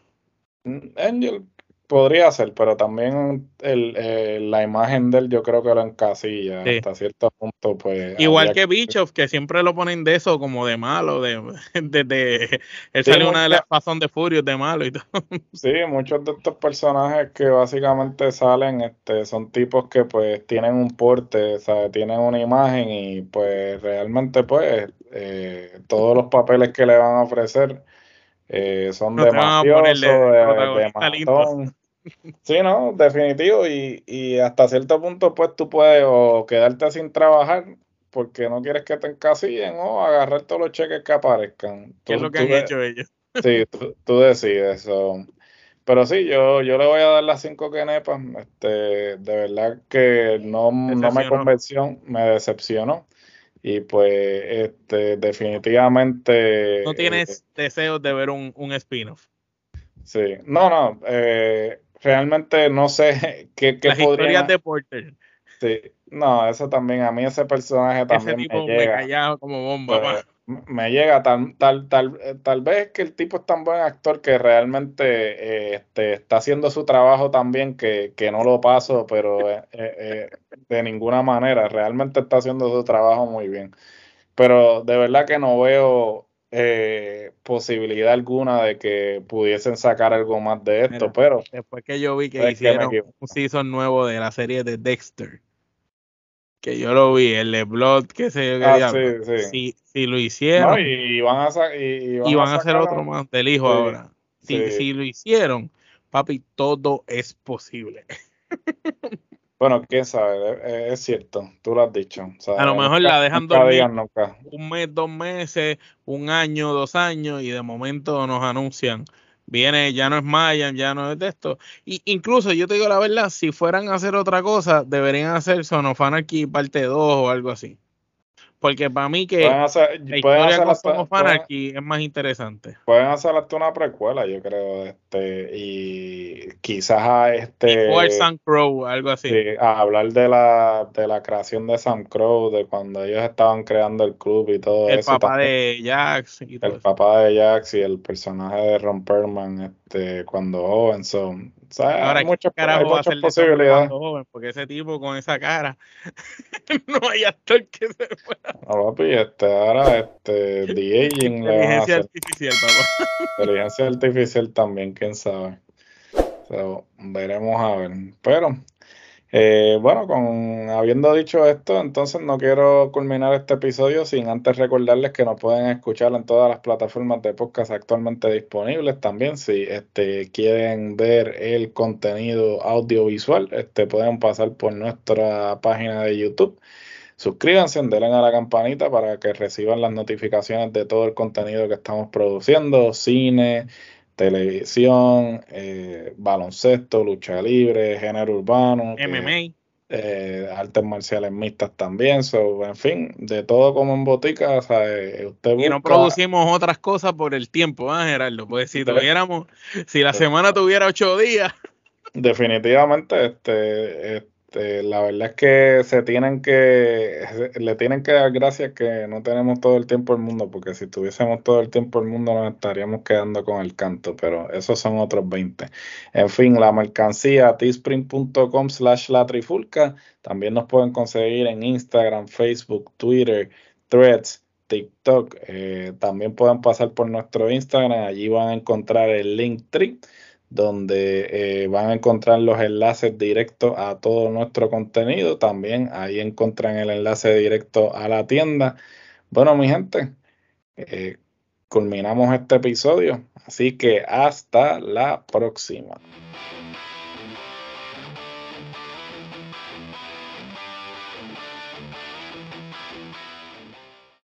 Angel 0.97 1.43
Podría 1.89 2.31
ser, 2.31 2.53
pero 2.53 2.77
también 2.77 3.49
el, 3.63 3.95
eh, 3.97 4.37
la 4.39 4.61
imagen 4.61 5.09
de 5.09 5.17
él 5.17 5.29
yo 5.29 5.41
creo 5.41 5.63
que 5.63 5.73
lo 5.73 5.81
encasilla 5.81 6.61
hasta 6.61 6.93
cierto 6.93 7.31
punto. 7.31 7.79
pues 7.79 8.13
Igual 8.19 8.53
que 8.53 8.67
Bischoff, 8.67 9.11
que 9.11 9.27
siempre 9.27 9.63
lo 9.63 9.73
ponen 9.73 10.03
de 10.03 10.13
eso 10.13 10.37
como 10.37 10.67
de 10.67 10.77
malo, 10.77 11.19
de, 11.19 11.41
de, 11.81 12.61
él 12.93 13.03
sale 13.03 13.27
una 13.27 13.41
de 13.41 13.49
las 13.49 13.63
pasos 13.67 13.99
de 13.99 14.07
Furious 14.07 14.45
de 14.45 14.55
malo 14.55 14.85
y 14.85 14.91
todo. 14.91 15.03
Sí, 15.51 15.73
muchos 15.87 16.23
de 16.25 16.33
estos 16.33 16.57
personajes 16.57 17.31
que 17.31 17.45
básicamente 17.45 18.31
salen 18.31 18.81
este, 18.81 19.25
son 19.25 19.49
tipos 19.49 19.89
que 19.89 20.05
pues 20.05 20.45
tienen 20.45 20.75
un 20.75 20.95
porte, 20.95 21.55
o 21.55 21.89
tienen 21.89 22.19
una 22.19 22.39
imagen 22.39 22.87
y 22.87 23.21
pues 23.23 23.81
realmente 23.81 24.43
pues 24.43 24.93
eh, 25.11 25.81
todos 25.87 26.15
los 26.15 26.27
papeles 26.27 26.69
que 26.69 26.85
le 26.85 26.95
van 26.99 27.15
a 27.15 27.23
ofrecer 27.23 27.83
eh, 28.47 28.91
son 28.93 29.15
de 29.15 29.31
mafioso, 29.31 29.81
de, 29.83 30.11
de 30.11 31.71
Sí, 32.41 32.61
no, 32.61 32.93
definitivo. 32.95 33.67
Y, 33.67 34.03
y 34.05 34.39
hasta 34.39 34.67
cierto 34.67 35.01
punto, 35.01 35.33
pues 35.35 35.55
tú 35.55 35.69
puedes 35.69 36.03
o 36.05 36.45
quedarte 36.47 36.89
sin 36.91 37.11
trabajar 37.11 37.65
porque 38.09 38.49
no 38.49 38.61
quieres 38.61 38.83
que 38.83 38.97
te 38.97 39.07
encasillen 39.07 39.75
o 39.75 40.03
agarrar 40.03 40.43
todos 40.43 40.61
los 40.61 40.71
cheques 40.71 41.03
que 41.03 41.13
aparezcan. 41.13 41.93
¿Qué 42.03 42.15
es 42.15 42.21
lo 42.21 42.31
que 42.31 42.39
han 42.39 42.51
hecho 42.51 42.81
ellos? 42.81 43.11
Sí, 43.41 43.63
tú, 44.03 44.19
decides. 44.19 44.81
eso. 44.81 45.25
Pero 45.85 46.05
sí, 46.05 46.25
yo, 46.25 46.61
yo 46.61 46.77
le 46.77 46.85
voy 46.85 47.01
a 47.01 47.07
dar 47.07 47.23
las 47.23 47.41
cinco 47.41 47.71
quenepas. 47.71 48.19
Este, 48.37 48.67
de 49.17 49.35
verdad 49.35 49.81
que 49.87 50.39
no, 50.41 50.71
no 50.71 51.11
me 51.11 51.27
convenció, 51.27 51.97
me 52.05 52.21
decepcionó. 52.29 53.07
Y 53.61 53.81
pues, 53.81 54.11
este, 54.11 55.17
definitivamente. 55.17 56.83
¿No 56.85 56.93
tienes 56.93 57.41
eh, 57.41 57.63
deseos 57.63 58.01
de 58.01 58.13
ver 58.13 58.29
un, 58.29 58.53
un 58.55 58.71
spin-off? 58.73 59.27
Sí, 60.03 60.37
no, 60.45 60.69
no. 60.69 60.99
Eh, 61.05 61.79
realmente 62.01 62.69
no 62.69 62.89
sé 62.89 63.49
qué, 63.55 63.79
qué 63.79 63.89
Las 63.89 63.99
historias 63.99 64.47
de 64.47 64.59
Porter. 64.59 65.13
Sí, 65.59 65.81
no, 66.07 66.47
eso 66.47 66.69
también, 66.69 67.01
a 67.01 67.11
mí 67.11 67.25
ese 67.25 67.45
personaje 67.45 68.05
también 68.05 68.39
ese 68.39 68.47
tipo 68.47 68.65
me 68.65 68.77
llega. 68.77 68.95
callado 68.95 69.37
como 69.37 69.63
bomba. 69.63 70.01
Pues, 70.01 70.25
me 70.67 70.89
llega 70.89 71.21
tal, 71.21 71.55
tal, 71.57 71.87
tal, 71.89 72.19
tal 72.41 72.61
vez 72.61 72.91
que 72.91 73.03
el 73.03 73.13
tipo 73.13 73.37
es 73.37 73.45
tan 73.45 73.63
buen 73.63 73.81
actor 73.81 74.21
que 74.21 74.37
realmente 74.39 75.03
eh, 75.03 75.75
este, 75.75 76.13
está 76.13 76.37
haciendo 76.37 76.71
su 76.71 76.85
trabajo 76.85 77.29
tan 77.29 77.51
bien 77.51 77.77
que, 77.77 78.13
que 78.15 78.31
no 78.31 78.43
lo 78.43 78.59
paso, 78.59 79.05
pero 79.05 79.49
eh, 79.51 79.67
eh, 79.71 80.29
de 80.67 80.83
ninguna 80.83 81.21
manera, 81.21 81.67
realmente 81.67 82.21
está 82.21 82.37
haciendo 82.37 82.69
su 82.71 82.83
trabajo 82.83 83.27
muy 83.27 83.47
bien. 83.47 83.75
Pero 84.35 84.83
de 84.83 84.97
verdad 84.97 85.27
que 85.27 85.39
no 85.39 85.59
veo 85.59 86.28
eh, 86.51 87.31
posibilidad 87.43 88.13
alguna 88.13 88.63
de 88.63 88.77
que 88.77 89.23
pudiesen 89.27 89.77
sacar 89.77 90.13
algo 90.13 90.39
más 90.39 90.63
de 90.63 90.85
esto, 90.85 91.13
pero 91.13 91.43
después 91.51 91.83
que 91.83 91.99
yo 91.99 92.17
vi 92.17 92.29
que 92.29 92.51
hicieron 92.51 92.89
un 93.19 93.27
season 93.27 93.69
nuevo 93.69 94.07
de 94.07 94.19
la 94.19 94.31
serie 94.31 94.63
de 94.63 94.77
Dexter, 94.77 95.41
que 96.59 96.79
yo 96.79 96.93
lo 96.93 97.13
vi, 97.13 97.33
el 97.33 97.51
de 97.51 97.63
Blood, 97.63 98.07
que 98.07 98.31
se 98.31 98.63
ah, 98.63 98.91
Si, 99.51 99.75
si, 99.83 100.07
lo 100.07 100.17
hicieron, 100.17 100.79
y, 100.79 101.21
van 101.21 101.47
a, 101.47 101.75
y, 101.75 102.17
van, 102.33 102.47
a, 102.47 102.55
hacer 102.55 102.75
otro 102.75 103.03
más 103.03 103.29
del 103.29 103.47
hijo 103.47 103.67
ahora. 103.67 104.11
Si, 104.41 104.71
si 104.71 104.93
lo 104.93 105.03
hicieron, 105.03 105.71
papi, 106.09 106.43
todo 106.55 107.03
es 107.07 107.35
posible. 107.35 108.05
Bueno, 109.59 109.81
quién 109.87 110.05
sabe, 110.05 110.93
es 110.93 111.01
cierto, 111.01 111.51
tú 111.61 111.75
lo 111.75 111.83
has 111.83 111.91
dicho. 111.91 112.25
a 112.57 112.65
lo 112.65 112.75
mejor 112.75 113.01
la 113.01 113.19
dejan 113.19 113.45
dormir 113.45 113.83
un 114.51 114.69
mes, 114.69 114.87
dos 114.93 115.09
meses, 115.09 115.77
un 116.05 116.29
año, 116.29 116.71
dos 116.71 116.95
años 116.95 117.41
y 117.43 117.49
de 117.49 117.61
momento 117.61 118.25
nos 118.25 118.41
anuncian, 118.41 119.03
viene, 119.45 119.93
ya 119.93 120.09
no 120.09 120.17
es 120.17 120.23
Maya, 120.23 120.71
ya 120.71 120.93
no 120.93 121.11
es 121.11 121.19
de 121.19 121.27
esto. 121.27 121.59
Y 121.85 122.01
incluso 122.05 122.53
yo 122.53 122.67
te 122.67 122.75
digo 122.75 122.87
la 122.87 122.99
verdad, 122.99 123.29
si 123.29 123.51
fueran 123.51 123.89
a 123.89 123.95
hacer 123.95 124.15
otra 124.15 124.41
cosa, 124.41 124.83
deberían 124.85 125.35
hacer 125.35 125.65
Sonofan 125.65 126.13
aquí 126.13 126.47
parte 126.47 126.83
2 126.83 126.97
o 126.97 127.29
algo 127.29 127.51
así. 127.51 127.77
Porque 128.59 128.89
para 128.89 129.07
mí 129.07 129.25
que 129.25 129.47
hacer, 129.47 130.01
la 130.05 130.17
historia 130.17 130.77
con 131.09 131.27
aquí 131.27 131.69
es 131.69 131.81
más 131.81 132.01
interesante. 132.01 132.77
Pueden 132.85 133.05
hacer 133.05 133.33
hasta 133.33 133.55
una 133.55 133.71
precuela, 133.71 134.25
yo 134.25 134.41
creo, 134.41 134.85
este, 134.85 135.49
y 135.55 136.49
quizás 136.59 136.99
a 137.01 137.33
este... 137.35 137.87
O 137.89 138.01
el 138.01 138.11
Sam 138.11 138.37
Crow, 138.43 138.85
algo 138.85 139.11
así. 139.11 139.31
a 139.57 139.79
hablar 139.79 140.11
de 140.11 140.27
la, 140.27 140.89
de 140.93 141.07
la 141.07 141.23
creación 141.23 141.67
de 141.67 141.77
Sam 141.77 142.03
Crow, 142.03 142.51
de 142.51 142.65
cuando 142.65 143.05
ellos 143.05 143.23
estaban 143.23 143.63
creando 143.63 144.03
el 144.03 144.15
club 144.15 144.49
y 144.49 144.59
todo 144.59 144.89
el 144.89 144.99
eso. 144.99 145.13
Papá 145.13 145.37
de 145.37 145.79
Jax 145.81 146.41
el 146.41 146.81
papá 146.81 147.21
de 147.21 147.37
Jax 147.37 147.75
y 147.75 147.81
el 147.81 147.99
personaje 147.99 148.57
de 148.57 148.77
Ron 148.79 149.05
Perlman, 149.05 149.61
este, 149.61 150.25
cuando 150.25 150.67
joven, 150.67 151.05
son 151.05 151.53
Ahora, 151.77 152.19
hay 152.19 152.25
muchas, 152.25 152.51
posibilidades. 153.21 153.89
porque 154.31 154.49
ese 154.49 154.65
tipo 154.65 154.99
con 154.99 155.17
esa 155.17 155.39
cara, 155.39 155.77
no 156.87 157.09
hay 157.09 157.23
actor 157.25 157.65
que 157.67 157.87
se 157.87 158.07
pueda. 158.25 158.48
No, 158.67 158.85
papi, 158.85 159.11
este, 159.13 159.45
ahora, 159.45 159.99
este, 159.99 160.73
The 160.73 161.05
Aging. 161.05 161.37
Inteligencia 161.37 161.95
artificial, 161.97 162.53
papá. 162.61 163.09
Inteligencia 163.19 163.87
artificial 163.87 164.53
también, 164.53 164.93
quién 164.93 165.15
sabe. 165.15 165.59
veremos 166.97 167.61
a 167.61 167.75
ver. 167.75 167.91
Pero 168.21 168.55
eh, 169.31 169.77
bueno, 169.79 170.07
con 170.07 170.69
habiendo 170.71 171.13
dicho 171.13 171.45
esto, 171.45 171.79
entonces 171.79 172.19
no 172.19 172.39
quiero 172.39 172.91
culminar 172.91 173.31
este 173.35 173.53
episodio 173.55 174.03
sin 174.05 174.27
antes 174.27 174.57
recordarles 174.57 175.11
que 175.11 175.23
nos 175.23 175.39
pueden 175.39 175.67
escuchar 175.67 176.13
en 176.13 176.25
todas 176.25 176.49
las 176.49 176.59
plataformas 176.61 177.21
de 177.21 177.35
podcast 177.35 177.69
actualmente 177.69 178.31
disponibles. 178.31 178.99
También, 178.99 179.37
si 179.37 179.63
este, 179.63 180.31
quieren 180.31 180.97
ver 180.97 181.35
el 181.43 181.73
contenido 181.73 182.63
audiovisual, 182.63 183.49
este, 183.51 183.85
pueden 183.85 184.17
pasar 184.19 184.53
por 184.55 184.73
nuestra 184.73 185.61
página 185.61 186.01
de 186.03 186.17
YouTube. 186.17 186.59
Suscríbanse, 187.19 187.81
denle 187.81 188.15
a 188.15 188.21
la 188.21 188.31
campanita 188.31 188.89
para 188.89 189.19
que 189.19 189.33
reciban 189.33 189.81
las 189.81 189.91
notificaciones 189.91 190.71
de 190.71 190.85
todo 190.85 191.03
el 191.03 191.13
contenido 191.13 191.67
que 191.67 191.73
estamos 191.73 192.07
produciendo, 192.11 192.93
cine, 192.93 193.67
televisión, 194.15 195.43
eh, 195.49 196.13
baloncesto, 196.15 197.03
lucha 197.03 197.41
libre, 197.41 197.99
género 197.99 198.37
urbano, 198.37 198.95
MMA. 198.97 199.53
Eh, 199.89 200.47
artes 200.55 200.81
marciales 200.81 201.33
mixtas 201.33 201.71
también, 201.75 202.23
so, 202.23 202.63
en 202.63 202.77
fin, 202.77 203.13
de 203.17 203.43
todo 203.43 203.73
como 203.73 203.95
en 203.95 204.05
botica, 204.05 204.51
o 204.51 204.61
sea, 204.61 204.87
eh, 204.87 205.27
usted 205.27 205.57
Y 205.59 205.67
no 205.67 205.81
producimos 205.81 206.55
otras 206.55 206.77
cosas 206.77 207.11
por 207.11 207.33
el 207.33 207.49
tiempo, 207.49 207.91
¿ah, 207.91 208.05
Gerardo? 208.05 208.47
Pues 208.47 208.71
si 208.71 208.85
tuviéramos, 208.85 209.47
si 209.87 210.03
la 210.03 210.13
semana 210.13 210.53
tuviera 210.53 210.85
ocho 210.85 211.17
días. 211.17 211.51
Definitivamente, 212.13 213.25
este, 213.25 214.15
este, 214.17 214.38
la 214.53 215.01
verdad 215.01 215.29
es 215.29 215.35
que 215.35 215.83
se 215.83 216.01
tienen 216.03 216.41
que, 216.41 217.51
le 217.55 217.75
tienen 217.75 218.03
que 218.03 218.13
dar 218.13 218.31
gracias 218.31 218.73
que 218.73 219.07
no 219.07 219.21
tenemos 219.21 219.59
todo 219.59 219.77
el 219.77 219.85
tiempo 219.87 220.13
el 220.13 220.19
mundo, 220.19 220.49
porque 220.49 220.73
si 220.73 220.87
tuviésemos 220.87 221.43
todo 221.43 221.59
el 221.61 221.69
tiempo 221.69 221.99
el 221.99 222.07
mundo 222.07 222.33
nos 222.33 222.53
estaríamos 222.53 223.03
quedando 223.03 223.43
con 223.43 223.61
el 223.61 223.75
canto, 223.75 224.15
pero 224.15 224.51
esos 224.51 224.79
son 224.79 224.97
otros 224.97 225.27
20. 225.29 225.65
En 226.13 226.29
fin, 226.29 226.59
la 226.59 226.71
mercancía 226.71 227.57
teespring.com 227.57 228.69
slash 228.69 229.09
la 229.09 229.25
trifulca, 229.25 229.95
también 230.21 230.53
nos 230.53 230.65
pueden 230.65 230.91
conseguir 230.93 231.47
en 231.47 231.63
Instagram, 231.63 232.27
Facebook, 232.27 232.91
Twitter, 232.97 233.49
Threads, 233.87 234.43
TikTok, 234.67 235.35
eh, 235.47 235.93
también 235.99 236.35
pueden 236.35 236.61
pasar 236.61 236.93
por 236.93 237.09
nuestro 237.09 237.49
Instagram, 237.51 238.05
allí 238.05 238.29
van 238.29 238.49
a 238.49 238.53
encontrar 238.53 239.09
el 239.09 239.35
link 239.37 239.63
tree 239.69 239.99
donde 240.49 241.63
eh, 241.63 241.67
van 241.67 241.89
a 241.89 241.93
encontrar 241.93 242.39
los 242.39 242.59
enlaces 242.59 243.17
directos 243.17 243.73
a 243.77 243.99
todo 243.99 244.29
nuestro 244.31 244.69
contenido. 244.69 245.37
También 245.37 245.89
ahí 245.93 246.19
encuentran 246.19 246.77
el 246.77 246.89
enlace 246.89 247.33
directo 247.35 247.95
a 247.95 248.07
la 248.07 248.27
tienda. 248.27 248.77
Bueno, 249.29 249.55
mi 249.55 249.67
gente, 249.69 250.13
eh, 250.77 251.17
culminamos 251.67 252.33
este 252.33 252.55
episodio, 252.55 253.23
así 253.45 253.77
que 253.77 254.01
hasta 254.07 254.79
la 254.79 255.25
próxima. 255.25 255.99